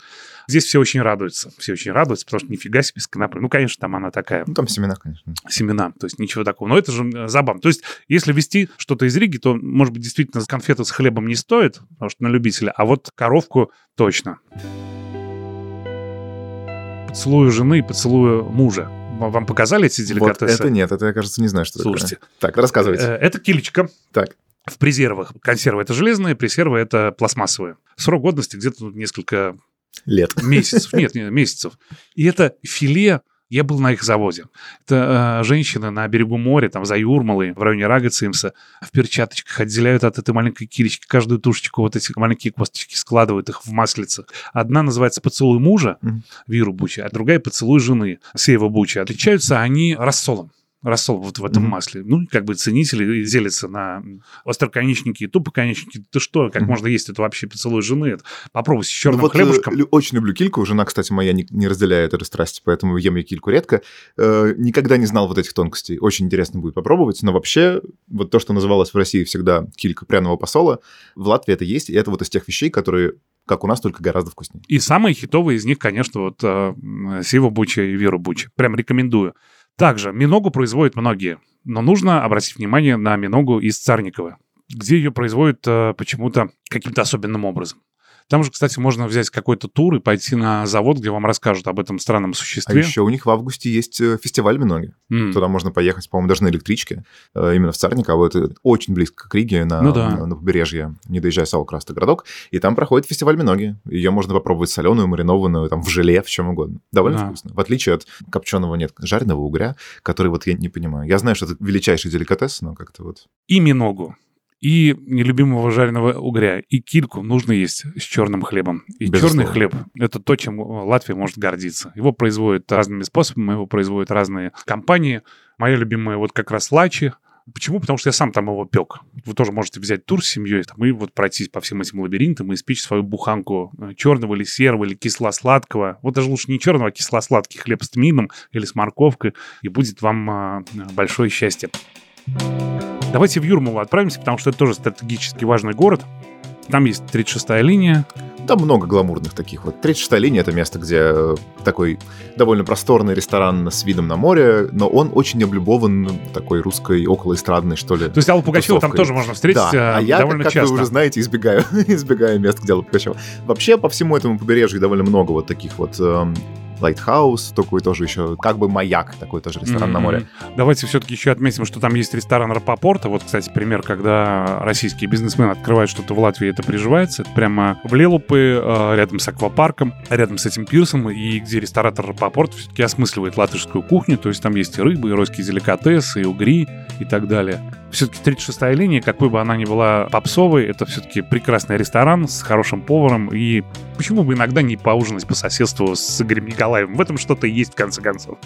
Здесь 0.48 0.66
все 0.66 0.80
очень 0.80 1.02
радуются. 1.02 1.52
Все 1.58 1.72
очень 1.74 1.92
радуются, 1.94 2.26
потому 2.26 2.40
что 2.42 2.50
нифига 2.52 2.82
себе 2.82 3.00
с 3.02 3.08
коноплей. 3.08 3.42
Ну, 3.42 3.50
конечно, 3.50 3.80
там 3.80 3.96
она 3.96 4.12
такая, 4.12 4.44
Ну, 4.46 4.54
там 4.54 4.68
семена, 4.68 4.96
конечно. 4.96 5.34
семена, 5.48 5.92
то 5.98 6.06
есть 6.06 6.20
ничего 6.20 6.44
такого. 6.44 6.68
Но 6.68 6.78
это 6.78 6.92
же 6.92 7.28
забавно. 7.30 7.62
То 7.62 7.70
есть, 7.70 7.84
если 8.10 8.34
вести 8.34 8.70
что-то 8.78 9.06
из 9.06 9.16
Риги, 9.16 9.38
то, 9.38 9.56
может 9.56 9.94
быть, 9.94 10.04
действительно 10.04 10.44
конфеты 10.46 10.84
с 10.84 10.92
хлебом 10.92 11.28
не 11.28 11.36
стоит, 11.36 11.80
потому 11.92 12.10
что 12.10 12.24
на 12.24 12.28
любителя, 12.28 12.72
а 12.76 12.84
вот 12.86 13.12
коровку 13.16 13.72
точно. 13.96 14.40
Поцелую 17.08 17.52
жены 17.52 17.80
и 17.80 17.82
поцелую 17.82 18.44
мужа. 18.46 18.90
Вам 19.30 19.46
показали 19.46 19.86
эти 19.88 20.02
Вот 20.02 20.08
деликатесы? 20.08 20.54
это 20.54 20.70
нет, 20.70 20.92
это 20.92 21.06
я, 21.08 21.14
кажется, 21.14 21.42
не 21.42 21.48
знаю, 21.48 21.66
что 21.66 21.80
Слушайте, 21.80 22.16
такое. 22.16 22.30
Так, 22.40 22.58
рассказывайте. 22.58 23.04
э, 23.04 23.16
это 23.16 23.40
килечка. 23.40 23.90
Так. 24.12 24.36
В 24.66 24.78
презервах. 24.78 25.34
Консервы 25.42 25.82
это 25.82 25.94
железные, 25.94 26.36
презервы 26.36 26.80
это 26.80 27.12
пластмассовые. 27.12 27.78
Срок 27.98 28.22
годности 28.22 28.56
где-то 28.56 28.90
несколько 28.92 29.58
Лет. 30.06 30.42
месяцев. 30.42 30.94
Нет, 30.94 31.16
нет, 31.16 31.32
месяцев. 31.32 31.74
И 32.16 32.26
это 32.26 32.56
филе 32.64 33.22
я 33.54 33.64
был 33.64 33.80
на 33.80 33.92
их 33.92 34.02
заводе. 34.04 34.46
Это 34.86 35.42
э, 35.42 35.44
женщины 35.44 35.92
на 35.92 36.08
берегу 36.08 36.38
моря, 36.38 36.70
там 36.70 36.86
за 36.86 36.98
Юрмалой, 36.98 37.54
в 37.54 37.62
районе 37.62 37.86
Рагацимса, 37.86 38.54
в 38.82 38.90
перчаточках 38.90 39.60
отделяют 39.60 40.04
от 40.04 40.18
этой 40.18 40.34
маленькой 40.34 40.66
кирочки 40.66 41.06
каждую 41.08 41.40
тушечку, 41.40 41.82
вот 41.82 41.96
эти 41.96 42.12
маленькие 42.16 42.52
косточки, 42.52 42.96
складывают 42.96 43.50
их 43.50 43.64
в 43.64 43.72
маслицах. 43.72 44.26
Одна 44.54 44.82
называется 44.82 45.22
«Поцелуй 45.22 45.60
мужа» 45.60 45.98
Мгм. 46.02 46.24
Виру 46.48 46.74
Бучи, 46.74 47.02
а 47.02 47.10
другая 47.10 47.40
«Поцелуй 47.40 47.80
жены» 47.80 48.20
Сеева 48.36 48.70
Бучи. 48.70 48.98
Отличаются 48.98 49.62
они 49.62 49.96
рассолом. 49.96 50.52
Рассол 50.84 51.18
вот 51.22 51.40
в 51.40 51.46
этом 51.46 51.64
Мгм. 51.64 51.72
масле. 51.72 52.04
Ну, 52.06 52.28
как 52.30 52.44
бы 52.46 52.56
ценители 52.56 53.24
делятся 53.24 53.68
на 53.70 54.04
остроконечники 54.46 55.24
и 55.24 55.28
тупоконечники. 55.28 56.04
Ты 56.12 56.20
что, 56.20 56.50
как 56.50 56.64
Мгм. 56.64 56.72
можно 56.72 56.88
есть 56.88 57.10
это 57.10 57.22
вообще 57.22 57.48
поцелуй 57.48 57.82
жены? 57.82 58.08
Это 58.08 58.24
Попробуй 58.52 58.84
с 58.84 58.88
черным 58.88 59.20
Ну 59.22 59.28
вот, 59.28 59.36
э, 59.36 59.40
хлебушком. 59.40 59.74
лю- 59.76 59.88
очень 59.92 60.16
люблю 60.18 60.34
кильку. 60.34 60.66
Жена, 60.66 60.86
кстати, 60.86 61.12
моя 61.12 61.34
не, 61.34 61.48
не 61.50 61.68
разделяет 61.68 62.14
эту 62.14 62.26
страсть, 62.26 62.62
поэтому 62.66 62.98
ем 62.98 63.16
я 63.16 63.24
кильку 63.24 63.50
редко. 63.50 63.82
Э, 64.18 64.54
никогда 64.58 64.98
не 64.98 65.06
знал 65.06 65.28
вот 65.28 65.38
этих 65.38 65.54
тонкостей. 65.54 65.98
Очень 66.00 66.26
интересно 66.26 66.60
будет 66.60 66.74
попробовать. 66.74 67.24
Но 67.24 67.32
вообще, 67.34 67.82
вот 68.08 68.30
то, 68.32 68.40
что 68.40 68.54
называлось 68.54 68.92
в 68.94 68.98
России 68.98 69.24
всегда 69.24 69.66
килька 69.76 70.06
пряного 70.06 70.36
посола, 70.38 70.80
в 71.16 71.28
Латвии 71.28 71.54
это 71.54 71.64
есть. 71.64 71.90
И 71.90 71.94
это 71.94 72.12
вот 72.12 72.22
из 72.22 72.30
тех 72.30 72.48
вещей, 72.48 72.70
которые, 72.70 73.14
как 73.46 73.64
у 73.64 73.68
нас, 73.68 73.80
только 73.82 74.04
гораздо 74.04 74.32
вкуснее. 74.32 74.64
И 74.68 74.80
самые 74.80 75.14
хитовые 75.14 75.58
из 75.58 75.66
них, 75.66 75.80
конечно, 75.80 76.22
вот 76.22 76.40
э, 76.44 76.74
Сива 77.24 77.50
Буча 77.50 77.82
и 77.84 77.96
Вера 77.96 78.18
Буча. 78.18 78.50
Прям 78.56 78.76
рекомендую. 78.76 79.34
Также 79.78 80.12
миногу 80.12 80.52
производят 80.52 80.96
многие, 80.96 81.40
но 81.64 81.82
нужно 81.82 82.24
обратить 82.24 82.56
внимание 82.56 82.98
на 82.98 83.16
миногу 83.16 83.60
из 83.60 83.80
Царникова, 83.80 84.38
где 84.70 84.98
ее 84.98 85.12
производят 85.12 85.66
э, 85.68 85.94
почему-то 85.98 86.52
каким-то 86.70 87.02
особенным 87.02 87.46
образом. 87.46 87.80
Там 88.30 88.44
же, 88.44 88.52
кстати, 88.52 88.80
можно 88.80 89.08
взять 89.08 89.30
какой-то 89.30 89.68
тур 89.68 89.96
и 89.96 90.00
пойти 90.00 90.36
на 90.36 90.66
завод, 90.66 90.98
где 91.00 91.10
вам 91.10 91.26
расскажут 91.26 91.68
об 91.68 91.80
этом 91.80 92.00
странном 92.00 92.34
существе. 92.34 92.82
А 92.82 92.84
еще 92.84 93.02
у 93.02 93.10
них 93.10 93.26
в 93.26 93.30
августе 93.30 93.70
есть 93.72 94.00
э, 94.02 94.18
фестиваль 94.22 94.58
Миноги. 94.58 94.94
Mm. 95.12 95.34
Туда 95.34 95.48
можно 95.48 95.72
поехать, 95.72 96.10
по-моему, 96.10 96.30
даже 96.30 96.44
на 96.44 96.50
электричке. 96.50 97.04
Э, 97.36 97.56
именно 97.56 97.72
в 97.72 97.78
Царниково. 97.78 98.28
Это 98.28 98.54
очень 98.64 98.94
близко 98.94 99.28
к 99.30 99.36
Риге, 99.36 99.66
на, 99.66 99.82
ну, 99.82 99.94
да. 99.94 100.10
на, 100.10 100.26
на 100.26 100.36
побережье, 100.36 100.96
не 101.08 101.20
доезжая 101.20 101.46
Сау 101.46 101.66
Красный 101.66 101.96
городок. 101.96 102.26
И 102.52 102.60
там 102.60 102.76
проходит 102.76 103.08
фестиваль 103.08 103.36
Миноги. 103.36 103.76
Ее 103.86 104.12
можно 104.12 104.34
попробовать 104.34 104.70
соленую, 104.70 105.08
маринованную, 105.08 105.70
там, 105.70 105.84
в 105.84 105.90
желе, 105.90 106.22
в 106.22 106.28
чем 106.28 106.50
угодно. 106.50 106.80
Довольно 106.92 107.20
да. 107.20 107.28
вкусно. 107.28 107.54
В 107.54 107.60
отличие 107.60 107.96
от 107.96 108.08
копченого 108.32 108.76
нет, 108.76 108.94
жареного 109.00 109.42
угря, 109.42 109.76
который 110.02 110.30
вот 110.30 110.48
я 110.48 110.54
не 110.54 110.70
понимаю. 110.70 111.08
Я 111.08 111.18
знаю, 111.18 111.36
что 111.36 111.46
это 111.46 111.56
величайший 111.60 112.12
деликатес, 112.12 112.62
но 112.62 112.76
как-то 112.76 113.04
вот... 113.04 113.28
И 113.48 113.60
миногу 113.60 114.16
и 114.64 114.96
нелюбимого 115.08 115.72
жареного 115.72 116.18
угря, 116.18 116.62
и 116.62 116.80
кильку 116.80 117.22
нужно 117.22 117.52
есть 117.52 117.84
с 118.00 118.02
черным 118.02 118.42
хлебом. 118.44 118.84
И 118.98 119.08
Безусловно. 119.08 119.44
черный 119.44 119.54
хлеб— 119.54 119.76
это 120.00 120.22
то, 120.22 120.38
чем 120.38 120.62
Латвия 120.62 121.16
может 121.16 121.38
гордиться. 121.38 121.92
Его 121.96 122.14
производят 122.14 122.72
разными 122.72 123.04
способами, 123.04 123.52
его 123.52 123.68
производят 123.68 124.10
разные 124.10 124.54
компании. 124.64 125.22
Моя 125.58 125.76
любимая 125.76 126.16
вот 126.16 126.32
как 126.32 126.50
раз 126.50 126.72
лачи. 126.72 127.12
Почему? 127.54 127.82
Потому 127.82 127.98
что 127.98 128.08
я 128.08 128.14
сам 128.14 128.32
там 128.32 128.46
его 128.46 128.64
пек. 128.64 129.00
Вы 129.26 129.34
тоже 129.34 129.52
можете 129.52 129.82
взять 129.82 130.06
тур 130.06 130.24
с 130.24 130.30
семьей 130.30 130.64
там, 130.64 130.82
и 130.86 130.92
вот 130.92 131.14
пройтись 131.14 131.50
по 131.50 131.60
всем 131.60 131.82
этим 131.82 132.00
лабиринтам 132.00 132.50
и 132.54 132.56
испечь 132.56 132.82
свою 132.82 133.04
буханку 133.04 133.74
э, 133.78 133.94
черного 133.98 134.34
или 134.36 134.46
серого, 134.46 134.86
или 134.86 134.96
кисло-сладкого. 134.96 136.00
Вот 136.02 136.14
даже 136.14 136.30
лучше 136.30 136.50
не 136.50 136.58
черного, 136.58 136.88
а 136.88 136.92
кисло-сладкий 136.92 137.60
хлеб 137.60 137.84
с 137.84 137.90
тмином 137.90 138.30
или 138.54 138.64
с 138.64 138.76
морковкой, 138.76 139.34
и 139.62 139.68
будет 139.68 140.02
вам 140.02 140.30
а, 140.30 140.64
большое 140.94 141.30
счастье. 141.30 141.70
Давайте 143.14 143.40
в 143.40 143.44
Юрмалу 143.44 143.78
отправимся, 143.78 144.18
потому 144.20 144.40
что 144.40 144.50
это 144.50 144.58
тоже 144.58 144.74
стратегически 144.74 145.46
важный 145.46 145.74
город. 145.74 146.02
Там 146.70 146.86
есть 146.86 147.04
36-я 147.14 147.62
линия. 147.62 148.08
Там 148.48 148.60
много 148.60 148.88
гламурных 148.88 149.34
таких 149.34 149.66
вот. 149.66 149.76
36-я 149.86 150.18
линия— 150.18 150.42
это 150.42 150.52
место, 150.52 150.80
где 150.80 150.98
э, 151.00 151.36
такой 151.64 152.00
довольно 152.36 152.64
просторный 152.64 153.14
ресторан 153.14 153.70
с 153.70 153.84
видом 153.84 154.08
на 154.08 154.18
море, 154.18 154.68
но 154.72 154.88
он 154.88 155.12
очень 155.14 155.44
облюбован 155.44 156.10
такой 156.34 156.62
русской 156.62 157.06
околоэстрадной, 157.06 157.76
что 157.76 157.96
ли. 157.96 158.08
То 158.08 158.18
есть 158.18 158.30
Аллу 158.30 158.42
Пугачеву 158.42 158.80
там 158.80 158.94
тоже 158.94 159.14
можно 159.14 159.36
встретить 159.36 159.62
да. 159.72 159.98
а 159.98 160.02
я, 160.02 160.18
довольно 160.18 160.46
как, 160.46 160.54
часто. 160.54 160.70
вы 160.70 160.76
уже 160.80 160.86
знаете, 160.86 161.20
избегаю, 161.20 161.64
избегаю 161.88 162.40
мест, 162.40 162.62
где 162.64 162.74
Алла 162.74 162.82
Пугачева. 162.82 163.16
Вообще, 163.46 163.78
по 163.78 163.90
всему 163.90 164.18
этому 164.18 164.40
побережью 164.40 164.80
довольно 164.80 165.04
много 165.04 165.34
вот 165.34 165.46
таких 165.46 165.78
вот 165.78 166.00
эм, 166.00 166.34
Lighthouse, 166.84 167.54
такой 167.56 167.82
тоже 167.82 168.04
еще, 168.04 168.36
как 168.38 168.58
бы 168.58 168.70
маяк, 168.70 169.16
такой 169.16 169.42
тоже 169.42 169.60
ресторан 169.60 169.90
mm-hmm. 169.90 169.94
на 169.94 170.00
море. 170.00 170.28
Давайте 170.58 170.88
все-таки 170.88 171.14
еще 171.14 171.32
отметим, 171.32 171.66
что 171.66 171.80
там 171.80 171.96
есть 171.96 172.14
ресторан 172.14 172.52
Рапопорта. 172.52 173.10
Вот, 173.10 173.24
кстати, 173.24 173.50
пример, 173.54 173.82
когда 173.82 174.60
российские 174.62 175.10
бизнесмены 175.10 175.52
открывают 175.52 175.90
что-то 175.90 176.14
в 176.14 176.20
Латвии, 176.20 176.50
это 176.50 176.64
приживается. 176.64 177.24
Это 177.24 177.32
прямо 177.32 177.80
в 177.84 177.94
Лелупы, 177.94 178.62
э, 178.64 178.96
рядом 178.96 179.20
с 179.20 179.28
аквапарком, 179.28 179.94
рядом 180.10 180.38
с 180.38 180.46
этим 180.46 180.66
пирсом, 180.66 181.10
и 181.10 181.40
где 181.40 181.60
ресторатор 181.60 182.08
Рапопорт 182.08 182.54
все-таки 182.54 182.84
осмысливает 182.84 183.38
латышскую 183.38 183.84
кухню, 183.84 184.18
то 184.18 184.30
есть 184.30 184.42
там 184.42 184.56
есть 184.56 184.78
и 184.78 184.82
рыбы, 184.82 185.10
и 185.10 185.14
русские 185.14 185.46
деликатесы, 185.46 186.22
и 186.22 186.26
угри, 186.26 186.68
и 187.00 187.06
так 187.06 187.28
далее. 187.28 187.62
Все-таки 187.94 188.32
36-я 188.32 188.72
линия, 188.72 189.02
какой 189.02 189.30
бы 189.30 189.40
она 189.40 189.56
ни 189.56 189.66
была 189.66 190.08
попсовой, 190.12 190.66
это 190.66 190.88
все-таки 190.88 191.22
прекрасный 191.22 191.78
ресторан 191.78 192.28
с 192.28 192.42
хорошим 192.42 192.82
поваром, 192.82 193.28
и 193.28 193.64
почему 193.96 194.24
бы 194.24 194.34
иногда 194.34 194.64
не 194.64 194.78
поужинать 194.78 195.28
по 195.28 195.36
соседству 195.36 195.96
с 195.96 196.20
Игорем 196.20 196.48
Николаевым? 196.48 196.96
В 196.96 197.02
этом 197.02 197.20
что-то 197.20 197.46
есть, 197.46 197.74
в 197.74 197.76
конце 197.76 198.02
концов. 198.02 198.40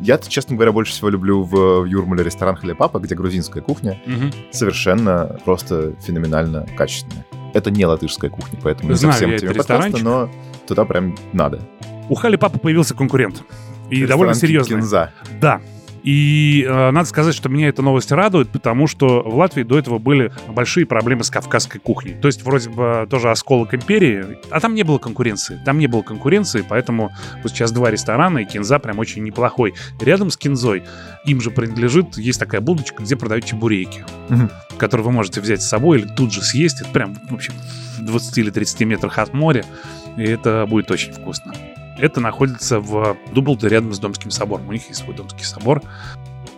Я, 0.00 0.18
честно 0.18 0.56
говоря, 0.56 0.72
больше 0.72 0.92
всего 0.92 1.08
люблю 1.08 1.44
в 1.44 1.84
Юрмале 1.84 2.24
ресторан 2.24 2.56
Хлебапа, 2.56 2.98
где 2.98 3.14
грузинская 3.14 3.62
кухня 3.62 4.00
угу. 4.06 4.32
совершенно 4.50 5.38
просто 5.44 5.94
феноменально 6.04 6.66
качественная. 6.76 7.24
Это 7.54 7.70
не 7.70 7.86
латышская 7.86 8.28
кухня, 8.28 8.58
поэтому 8.60 8.92
Знаю, 8.94 9.14
не 9.14 9.18
совсем 9.20 9.38
тебе 9.38 9.54
подкаста, 9.54 9.98
но 10.02 10.30
туда 10.66 10.84
прям 10.84 11.16
надо. 11.32 11.60
У 12.08 12.16
Хали 12.16 12.34
Папа 12.34 12.58
появился 12.58 12.94
конкурент. 12.94 13.44
И 13.88 14.04
довольно 14.04 14.34
серьезный. 14.34 14.78
Кинза. 14.78 15.12
Да, 15.40 15.60
и 16.02 16.66
э, 16.68 16.90
надо 16.90 17.08
сказать, 17.08 17.34
что 17.34 17.48
меня 17.48 17.68
эта 17.68 17.82
новость 17.82 18.12
радует, 18.12 18.48
потому 18.48 18.86
что 18.86 19.22
в 19.22 19.36
Латвии 19.36 19.62
до 19.62 19.78
этого 19.78 19.98
были 19.98 20.32
большие 20.48 20.86
проблемы 20.86 21.24
с 21.24 21.30
кавказской 21.30 21.78
кухней. 21.78 22.14
То 22.14 22.26
есть 22.26 22.42
вроде 22.42 22.70
бы 22.70 23.06
тоже 23.10 23.30
осколок 23.30 23.74
империи, 23.74 24.38
а 24.50 24.60
там 24.60 24.74
не 24.74 24.82
было 24.82 24.98
конкуренции. 24.98 25.60
Там 25.64 25.78
не 25.78 25.86
было 25.86 26.02
конкуренции, 26.02 26.64
поэтому 26.66 27.10
вот 27.42 27.52
сейчас 27.52 27.72
два 27.72 27.90
ресторана, 27.90 28.38
и 28.38 28.44
кинза 28.44 28.78
прям 28.78 28.98
очень 28.98 29.22
неплохой. 29.22 29.74
Рядом 30.00 30.30
с 30.30 30.36
кинзой 30.36 30.84
им 31.26 31.40
же 31.40 31.50
принадлежит, 31.50 32.16
есть 32.16 32.40
такая 32.40 32.60
будочка, 32.60 33.02
где 33.02 33.16
продают 33.16 33.44
чебуреки, 33.44 34.04
угу. 34.28 34.48
которые 34.78 35.04
вы 35.04 35.12
можете 35.12 35.40
взять 35.40 35.62
с 35.62 35.68
собой 35.68 36.00
или 36.00 36.08
тут 36.08 36.32
же 36.32 36.42
съесть. 36.42 36.80
Это 36.80 36.90
прям 36.90 37.16
вообще 37.28 37.52
в 37.98 38.04
20 38.04 38.38
или 38.38 38.50
30 38.50 38.80
метрах 38.80 39.18
от 39.18 39.34
моря, 39.34 39.64
и 40.16 40.22
это 40.22 40.66
будет 40.68 40.90
очень 40.90 41.12
вкусно. 41.12 41.52
Это 42.00 42.20
находится 42.20 42.80
в 42.80 43.16
Дублде 43.32 43.68
рядом 43.68 43.92
с 43.92 43.98
Домским 43.98 44.30
собором. 44.30 44.68
У 44.68 44.72
них 44.72 44.88
есть 44.88 45.00
свой 45.00 45.14
Домский 45.14 45.44
собор. 45.44 45.82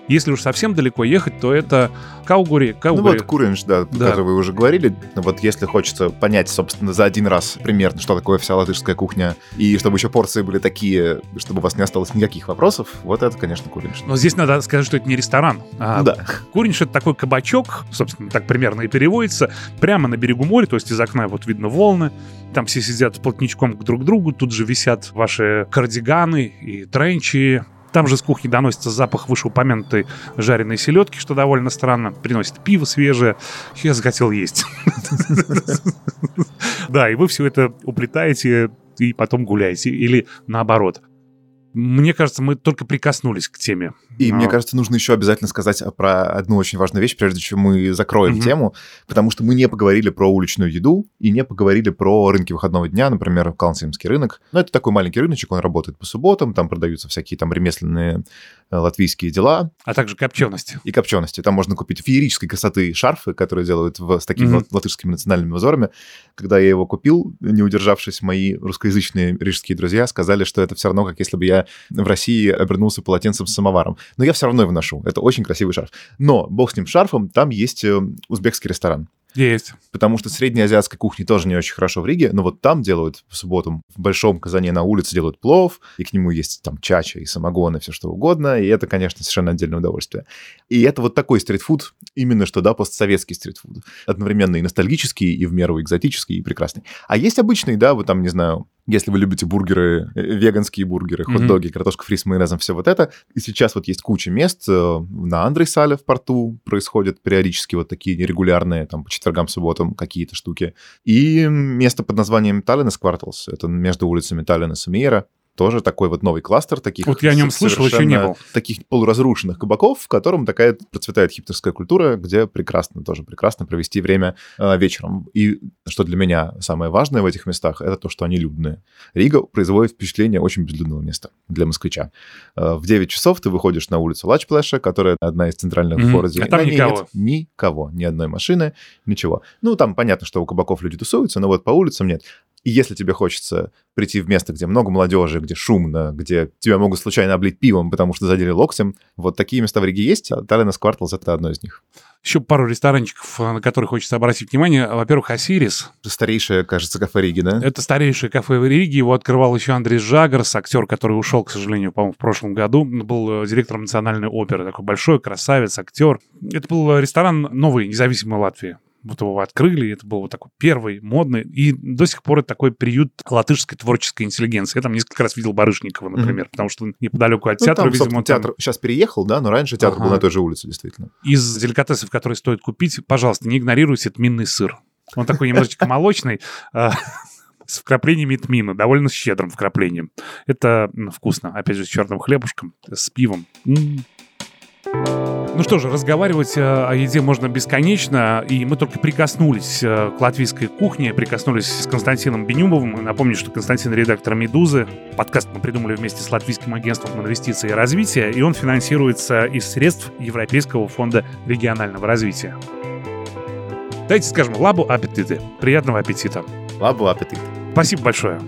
Если 0.09 0.33
уж 0.33 0.43
совсем 0.43 0.75
далеко 0.75 1.05
ехать, 1.05 1.41
то 1.41 1.55
это 1.55 1.91
Каугури. 2.25 2.77
Каугури. 2.79 3.05
Ну 3.05 3.12
вот 3.12 3.23
Куринж, 3.23 3.65
да, 3.65 3.85
да, 3.85 4.11
который 4.11 4.25
вы 4.27 4.37
уже 4.37 4.53
говорили. 4.53 4.95
Вот 5.15 5.41
если 5.41 5.67
хочется 5.67 6.11
понять, 6.11 6.49
собственно, 6.49 6.93
за 6.93 7.05
один 7.05 7.27
раз 7.27 7.59
примерно, 7.62 8.01
что 8.01 8.15
такое 8.15 8.38
вся 8.38 8.57
латышская 8.57 8.95
кухня, 8.95 9.37
и 9.57 9.79
чтобы 9.79 9.97
еще 9.97 10.09
порции 10.09 10.43
были 10.43 10.59
такие, 10.59 11.21
чтобы 11.37 11.61
у 11.61 11.62
вас 11.62 11.77
не 11.77 11.83
осталось 11.83 12.15
никаких 12.15 12.49
вопросов, 12.49 12.88
вот 13.05 13.23
это, 13.23 13.37
конечно, 13.38 13.71
Куринж. 13.71 14.03
Но 14.07 14.17
здесь 14.17 14.37
надо 14.37 14.61
сказать, 14.61 14.87
что 14.87 14.97
это 14.97 15.09
не 15.09 15.17
ресторан. 15.17 15.62
А 15.79 16.03
да. 16.03 16.17
Куринж— 16.53 16.81
это 16.83 16.93
такой 16.93 17.15
кабачок, 17.15 17.85
собственно, 17.93 18.31
так 18.31 18.47
примерно 18.47 18.83
и 18.83 18.88
переводится, 18.88 19.51
прямо 19.81 20.09
на 20.09 20.17
берегу 20.17 20.45
моря, 20.45 20.67
то 20.67 20.77
есть 20.77 20.91
из 20.91 20.99
окна 21.01 21.29
вот 21.29 21.47
видно 21.47 21.69
волны, 21.69 22.11
там 22.55 22.67
все 22.67 22.83
сидят 22.83 23.21
плотничком 23.21 23.79
друг 23.79 24.03
к 24.03 24.05
другу, 24.05 24.33
тут 24.33 24.53
же 24.53 24.65
висят 24.65 25.12
ваши 25.12 25.67
кардиганы 25.71 26.47
и 26.47 26.85
тренчи, 26.85 27.65
там 27.92 28.07
же 28.07 28.16
с 28.16 28.22
кухни 28.22 28.48
доносится 28.48 28.90
запах 28.90 29.28
вышеупомянутой 29.28 30.07
жареной 30.37 30.78
селедки, 30.78 31.18
что 31.18 31.35
довольно 31.35 31.70
странно. 31.70 32.12
Приносит 32.12 32.61
пиво 32.61 32.85
свежее. 32.85 33.37
Я 33.76 33.94
захотел 33.94 34.31
есть. 34.31 34.64
Да, 36.88 37.09
и 37.09 37.14
вы 37.14 37.26
все 37.28 37.46
это 37.46 37.72
уплетаете 37.85 38.70
и 38.98 39.12
потом 39.12 39.44
гуляете. 39.44 39.90
Или 39.90 40.26
наоборот. 40.46 41.00
Мне 41.74 42.12
кажется, 42.12 42.42
мы 42.42 42.54
только 42.54 42.85
прикоснулись 42.85 43.48
к 43.48 43.58
теме. 43.58 43.92
И 44.18 44.30
а... 44.30 44.35
мне 44.35 44.48
кажется, 44.48 44.76
нужно 44.76 44.96
еще 44.96 45.14
обязательно 45.14 45.48
сказать 45.48 45.82
про 45.96 46.24
одну 46.24 46.56
очень 46.56 46.78
важную 46.78 47.02
вещь, 47.02 47.16
прежде 47.16 47.40
чем 47.40 47.61
мы 47.61 47.92
закроем 47.92 48.35
угу. 48.35 48.42
тему, 48.42 48.74
потому 49.06 49.30
что 49.30 49.44
мы 49.44 49.54
не 49.54 49.68
поговорили 49.68 50.11
про 50.11 50.30
уличную 50.30 50.72
еду 50.72 51.06
и 51.18 51.30
не 51.30 51.44
поговорили 51.44 51.90
про 51.90 52.30
рынки 52.30 52.52
выходного 52.52 52.88
дня, 52.88 53.11
например, 53.11 53.52
Калансимский 53.52 54.08
рынок. 54.08 54.40
Но 54.52 54.61
это 54.61 54.72
такой 54.72 54.92
маленький 54.92 55.20
рыночек, 55.20 55.52
он 55.52 55.61
работает 55.61 55.98
по 55.98 56.06
субботам, 56.06 56.54
там 56.54 56.68
продаются 56.68 57.08
всякие 57.08 57.38
там 57.38 57.52
ремесленные 57.52 58.22
латвийские 58.80 59.30
дела. 59.30 59.70
А 59.85 59.94
также 59.94 60.16
копчености. 60.16 60.80
И 60.85 60.92
копчености. 60.92 61.40
Там 61.40 61.54
можно 61.54 61.74
купить 61.76 62.02
феерической 62.04 62.48
красоты 62.48 62.94
шарфы, 62.94 63.35
которые 63.35 63.66
делают 63.66 63.98
в, 63.98 64.18
с 64.18 64.26
такими 64.26 64.56
угу. 64.56 64.66
латышскими 64.70 65.11
национальными 65.11 65.52
узорами. 65.52 65.88
Когда 66.35 66.58
я 66.58 66.68
его 66.68 66.87
купил, 66.87 67.35
не 67.40 67.62
удержавшись, 67.62 68.22
мои 68.22 68.54
русскоязычные 68.54 69.37
рижские 69.38 69.76
друзья 69.76 70.06
сказали, 70.06 70.44
что 70.44 70.62
это 70.62 70.74
все 70.74 70.88
равно, 70.88 71.04
как 71.04 71.18
если 71.18 71.37
бы 71.37 71.44
я 71.44 71.66
в 71.90 72.06
России 72.06 72.50
обернулся 72.50 73.02
полотенцем 73.02 73.46
с 73.46 73.54
самоваром. 73.54 73.96
Но 74.16 74.24
я 74.24 74.32
все 74.32 74.46
равно 74.46 74.62
его 74.62 74.72
ношу. 74.72 75.02
Это 75.04 75.20
очень 75.20 75.44
красивый 75.44 75.74
шарф. 75.74 75.90
Но, 76.18 76.46
бог 76.48 76.70
с 76.70 76.76
ним 76.76 76.87
шарфом, 76.87 77.28
там 77.28 77.50
есть 77.50 77.85
э, 77.85 78.00
узбекский 78.28 78.68
ресторан. 78.68 79.08
Есть. 79.35 79.75
Потому 79.90 80.18
что 80.18 80.29
среднеазиатской 80.29 80.99
кухни 80.99 81.25
тоже 81.25 81.49
не 81.49 81.57
очень 81.57 81.75
хорошо 81.75 82.03
в 82.03 82.07
Риге, 82.07 82.31
но 82.33 82.42
вот 82.42 82.61
там 82.61 82.83
делают 82.83 83.25
по 83.29 83.35
субботам 83.35 83.83
в 83.95 84.01
большом 84.01 84.38
казане 84.38 84.73
на 84.73 84.83
улице 84.83 85.14
делают 85.14 85.40
плов, 85.40 85.81
и 85.99 86.05
к 86.05 86.12
нему 86.12 86.31
есть 86.31 86.62
там 86.62 86.79
чача 86.79 87.18
и 87.18 87.25
самогон 87.25 87.77
и 87.77 87.81
все 87.81 87.92
что 87.92 88.11
угодно, 88.11 88.61
и 88.61 88.66
это, 88.66 88.87
конечно, 88.87 89.23
совершенно 89.23 89.53
отдельное 89.53 89.79
удовольствие. 89.79 90.27
И 90.68 90.83
это 90.83 91.03
вот 91.03 91.14
такой 91.14 91.40
стритфуд, 91.40 91.95
именно 92.14 92.47
что, 92.47 92.61
да, 92.61 92.75
постсоветский 92.75 93.35
стритфуд. 93.35 93.79
Одновременно 94.07 94.57
и 94.57 94.62
ностальгический, 94.62 95.35
и 95.35 95.47
в 95.47 95.53
меру 95.53 95.81
экзотический, 95.81 96.37
и 96.37 96.42
прекрасный. 96.42 96.85
А 97.09 97.16
есть 97.16 97.38
обычный, 97.38 97.77
да, 97.77 97.95
вы 97.95 98.05
там, 98.05 98.23
не 98.23 98.29
знаю, 98.29 98.66
если 98.87 99.11
вы 99.11 99.18
любите 99.18 99.47
бургеры, 99.47 100.11
э, 100.14 100.21
веганские 100.23 100.87
бургеры, 100.87 101.25
хот-доги, 101.25 101.68
mm-hmm. 101.68 101.73
картошка 101.73 102.05
фри 102.05 102.16
с 102.16 102.27
майонезом, 102.27 102.59
все 102.59 102.75
вот 102.75 102.88
это. 102.88 103.12
И 103.35 103.40
сейчас 103.40 103.75
вот 103.75 103.87
есть 103.88 104.03
куча 104.03 104.31
мест 104.31 104.68
э, 104.68 105.01
на 105.11 105.45
Андрейсале 105.45 105.97
в 105.97 106.05
порту 106.05 106.59
происходят 106.64 107.23
периодически 107.23 107.75
вот 107.75 107.88
такие 107.88 108.16
нерегулярные, 108.16 108.87
там, 108.87 109.05
по 109.05 109.11
четвергам, 109.11 109.49
субботам 109.49 109.95
какие-то 109.95 110.35
штуки. 110.35 110.75
И 111.05 111.47
место 111.47 112.03
под 112.03 112.16
названием 112.16 112.62
Таллинес 112.62 112.99
Кварталс, 112.99 113.49
это 113.49 113.68
между 113.68 114.09
улицами 114.09 114.42
Таллинес 114.42 114.87
и 114.87 114.90
Мейера 114.90 115.27
тоже 115.57 115.81
такой 115.81 116.09
вот 116.09 116.23
новый 116.23 116.43
кластер 116.43 116.81
таких... 116.81 117.07
Вот 117.07 117.23
я 117.23 117.31
о 117.31 117.35
нем 117.35 117.51
слышал, 117.51 117.85
еще 117.85 118.05
не 118.05 118.19
был. 118.19 118.37
Таких 118.53 118.87
полуразрушенных 118.87 119.59
кабаков, 119.59 120.01
в 120.01 120.09
котором 120.09 120.47
такая 120.47 120.77
процветает 120.91 121.33
хипстерская 121.33 121.73
культура, 121.73 122.17
где 122.17 122.47
прекрасно, 122.47 123.03
тоже 123.03 123.23
прекрасно 123.23 123.67
провести 123.67 124.01
время 124.01 124.37
э, 124.59 124.79
вечером. 124.79 125.29
И 125.35 125.61
что 125.87 126.05
для 126.05 126.17
меня 126.17 126.55
самое 126.61 126.91
важное 126.91 127.23
в 127.23 127.27
этих 127.27 127.47
местах, 127.47 127.81
это 127.81 127.97
то, 127.97 128.09
что 128.09 128.25
они 128.25 128.37
людные. 128.37 128.83
Рига 129.15 129.43
производит 129.43 129.93
впечатление 129.93 130.41
очень 130.41 130.62
безлюдного 130.62 131.01
места 131.01 131.31
для 131.49 131.67
москвича. 131.67 132.12
Э, 132.57 132.75
в 132.75 132.87
9 132.87 133.11
часов 133.11 133.41
ты 133.41 133.51
выходишь 133.51 133.91
на 133.91 133.99
улицу 133.99 134.29
Лачплэша, 134.29 134.81
которая 134.81 135.17
одна 135.21 135.49
из 135.49 135.55
центральных 135.55 135.99
mm-hmm. 135.99 136.09
в 136.09 136.12
городе. 136.12 136.43
А 136.43 136.47
там 136.47 136.67
никого. 136.67 137.09
Нет 137.12 137.33
никого, 137.33 137.91
ни 137.91 138.05
одной 138.05 138.29
машины, 138.29 138.73
ничего. 139.07 139.43
Ну, 139.61 139.77
там 139.77 139.95
понятно, 139.95 140.27
что 140.27 140.43
у 140.43 140.47
кабаков 140.47 140.83
люди 140.83 140.97
тусуются, 140.97 141.41
но 141.41 141.49
вот 141.49 141.65
по 141.65 141.71
улицам 141.71 142.07
нет. 142.07 142.23
И 142.64 142.70
если 142.70 142.94
тебе 142.94 143.12
хочется 143.12 143.72
прийти 143.94 144.20
в 144.20 144.29
место, 144.29 144.53
где 144.53 144.66
много 144.66 144.90
молодежи, 144.90 145.40
где 145.40 145.55
шумно, 145.55 146.12
где 146.14 146.51
тебя 146.61 146.79
могут 146.79 147.01
случайно 147.01 147.35
облить 147.35 147.59
пивом, 147.59 147.90
потому 147.90 148.14
что 148.14 148.27
задели 148.27 148.51
локтем, 148.51 148.94
вот 149.16 149.37
такие 149.37 149.62
места 149.62 149.81
в 149.81 149.85
Риге 149.85 150.05
есть, 150.05 150.31
а 150.31 150.42
Таллинас 150.42 150.79
Кварталс— 150.79 151.12
это 151.14 151.35
одно 151.35 151.51
из 151.51 151.62
них. 151.62 151.83
Еще 152.22 152.38
пару 152.38 152.68
ресторанчиков, 152.68 153.40
на 153.40 153.61
которые 153.61 153.88
хочется 153.88 154.14
обратить 154.14 154.53
внимание. 154.53 154.87
Во-первых, 154.87 155.31
Осирис. 155.33 155.90
Старейшее, 156.03 156.62
кажется, 156.62 157.01
кафе 157.01 157.20
Риги, 157.20 157.40
да? 157.40 157.61
Это 157.61 157.83
старейшее 157.83 158.31
кафе 158.31 158.59
в 158.59 158.64
Риге. 158.64 158.98
Его 158.98 159.12
открывал 159.12 159.57
еще 159.57 159.72
Андрей 159.72 159.98
Жагарс, 159.98 160.55
актер, 160.55 160.87
который 160.87 161.14
ушел, 161.14 161.42
к 161.42 161.51
сожалению, 161.51 161.90
по-моему, 161.90 162.12
в 162.12 162.18
прошлом 162.18 162.55
году. 162.55 162.85
Был 162.85 163.42
э, 163.42 163.46
директором 163.48 163.83
национальной 163.83 164.29
оперы. 164.29 164.64
Такой 164.64 164.85
большой 164.85 165.18
красавец, 165.18 165.81
актер. 165.81 166.20
Это 166.53 166.68
был 166.68 166.96
ресторан 166.96 167.48
новый, 167.51 167.88
независимой 167.88 168.38
Латвии 168.38 168.79
вот 169.05 169.21
его 169.21 169.41
открыли, 169.41 169.93
это 169.93 170.07
был 170.07 170.21
вот 170.21 170.31
такой 170.31 170.51
первый, 170.59 171.01
модный, 171.01 171.43
и 171.43 171.73
до 171.73 172.07
сих 172.07 172.23
пор 172.23 172.41
это 172.41 172.49
такой 172.49 172.73
приют 172.73 173.12
латышской 173.29 173.77
творческой 173.77 174.25
интеллигенции. 174.25 174.79
Я 174.79 174.83
там 174.83 174.93
несколько 174.93 175.23
раз 175.23 175.37
видел 175.37 175.53
Барышникова, 175.53 176.09
например, 176.09 176.47
mm-hmm. 176.47 176.51
потому 176.51 176.69
что 176.69 176.93
неподалеку 177.01 177.49
от 177.49 177.59
театра, 177.59 177.85
ну, 177.85 177.91
там, 177.91 178.01
видимо... 178.01 178.23
Театр 178.23 178.51
там... 178.53 178.55
сейчас 178.59 178.79
переехал, 178.79 179.25
да, 179.25 179.41
но 179.41 179.51
раньше 179.51 179.77
театр 179.77 179.99
ага. 179.99 180.05
был 180.05 180.11
на 180.12 180.19
той 180.19 180.31
же 180.31 180.41
улице, 180.41 180.67
действительно. 180.67 181.11
Из 181.25 181.57
деликатесов, 181.57 182.11
которые 182.11 182.37
стоит 182.37 182.61
купить, 182.61 183.01
пожалуйста, 183.07 183.49
не 183.49 183.59
игнорируйте 183.59 184.11
тминный 184.11 184.47
сыр. 184.47 184.79
Он 185.17 185.27
такой 185.27 185.49
немножечко 185.49 185.87
молочный, 185.87 186.41
а, 186.73 186.93
с 187.67 187.79
вкраплениями 187.79 188.37
тмина, 188.37 188.75
довольно 188.75 189.09
щедрым 189.09 189.51
вкраплением. 189.51 190.11
Это 190.47 190.91
вкусно. 191.12 191.51
Опять 191.51 191.77
же, 191.77 191.85
с 191.85 191.88
черным 191.88 192.19
хлебушком, 192.19 192.75
с 192.91 193.11
пивом. 193.11 193.47
Ну 195.55 195.62
что 195.62 195.78
же, 195.78 195.90
разговаривать 195.90 196.57
э, 196.57 196.62
о 196.62 196.94
еде 196.94 197.20
можно 197.20 197.46
бесконечно, 197.46 198.44
и 198.48 198.64
мы 198.64 198.76
только 198.76 198.98
прикоснулись 198.98 199.83
э, 199.83 200.11
к 200.16 200.20
латвийской 200.20 200.66
кухне, 200.66 201.12
прикоснулись 201.12 201.66
с 201.66 201.87
Константином 201.87 202.46
Бенюмовым. 202.46 203.05
Напомню, 203.05 203.35
что 203.35 203.50
Константин 203.50 203.92
редактор 203.92 204.35
«Медузы». 204.35 204.88
Подкаст 205.16 205.48
мы 205.52 205.61
придумали 205.61 205.94
вместе 205.94 206.22
с 206.22 206.31
Латвийским 206.31 206.72
агентством 206.72 207.20
инвестиций 207.20 207.70
и 207.70 207.72
развития, 207.72 208.31
и 208.31 208.40
он 208.40 208.55
финансируется 208.55 209.44
из 209.44 209.70
средств 209.70 210.11
Европейского 210.18 210.88
фонда 210.88 211.24
регионального 211.46 212.07
развития. 212.07 212.57
Давайте 214.09 214.28
скажем 214.28 214.57
«Лабу 214.57 214.87
аппетиты». 214.88 215.40
Приятного 215.61 215.98
аппетита. 215.98 216.44
Лабу 216.81 217.07
аппетит. 217.07 217.38
Спасибо 217.72 218.02
большое. 218.02 218.40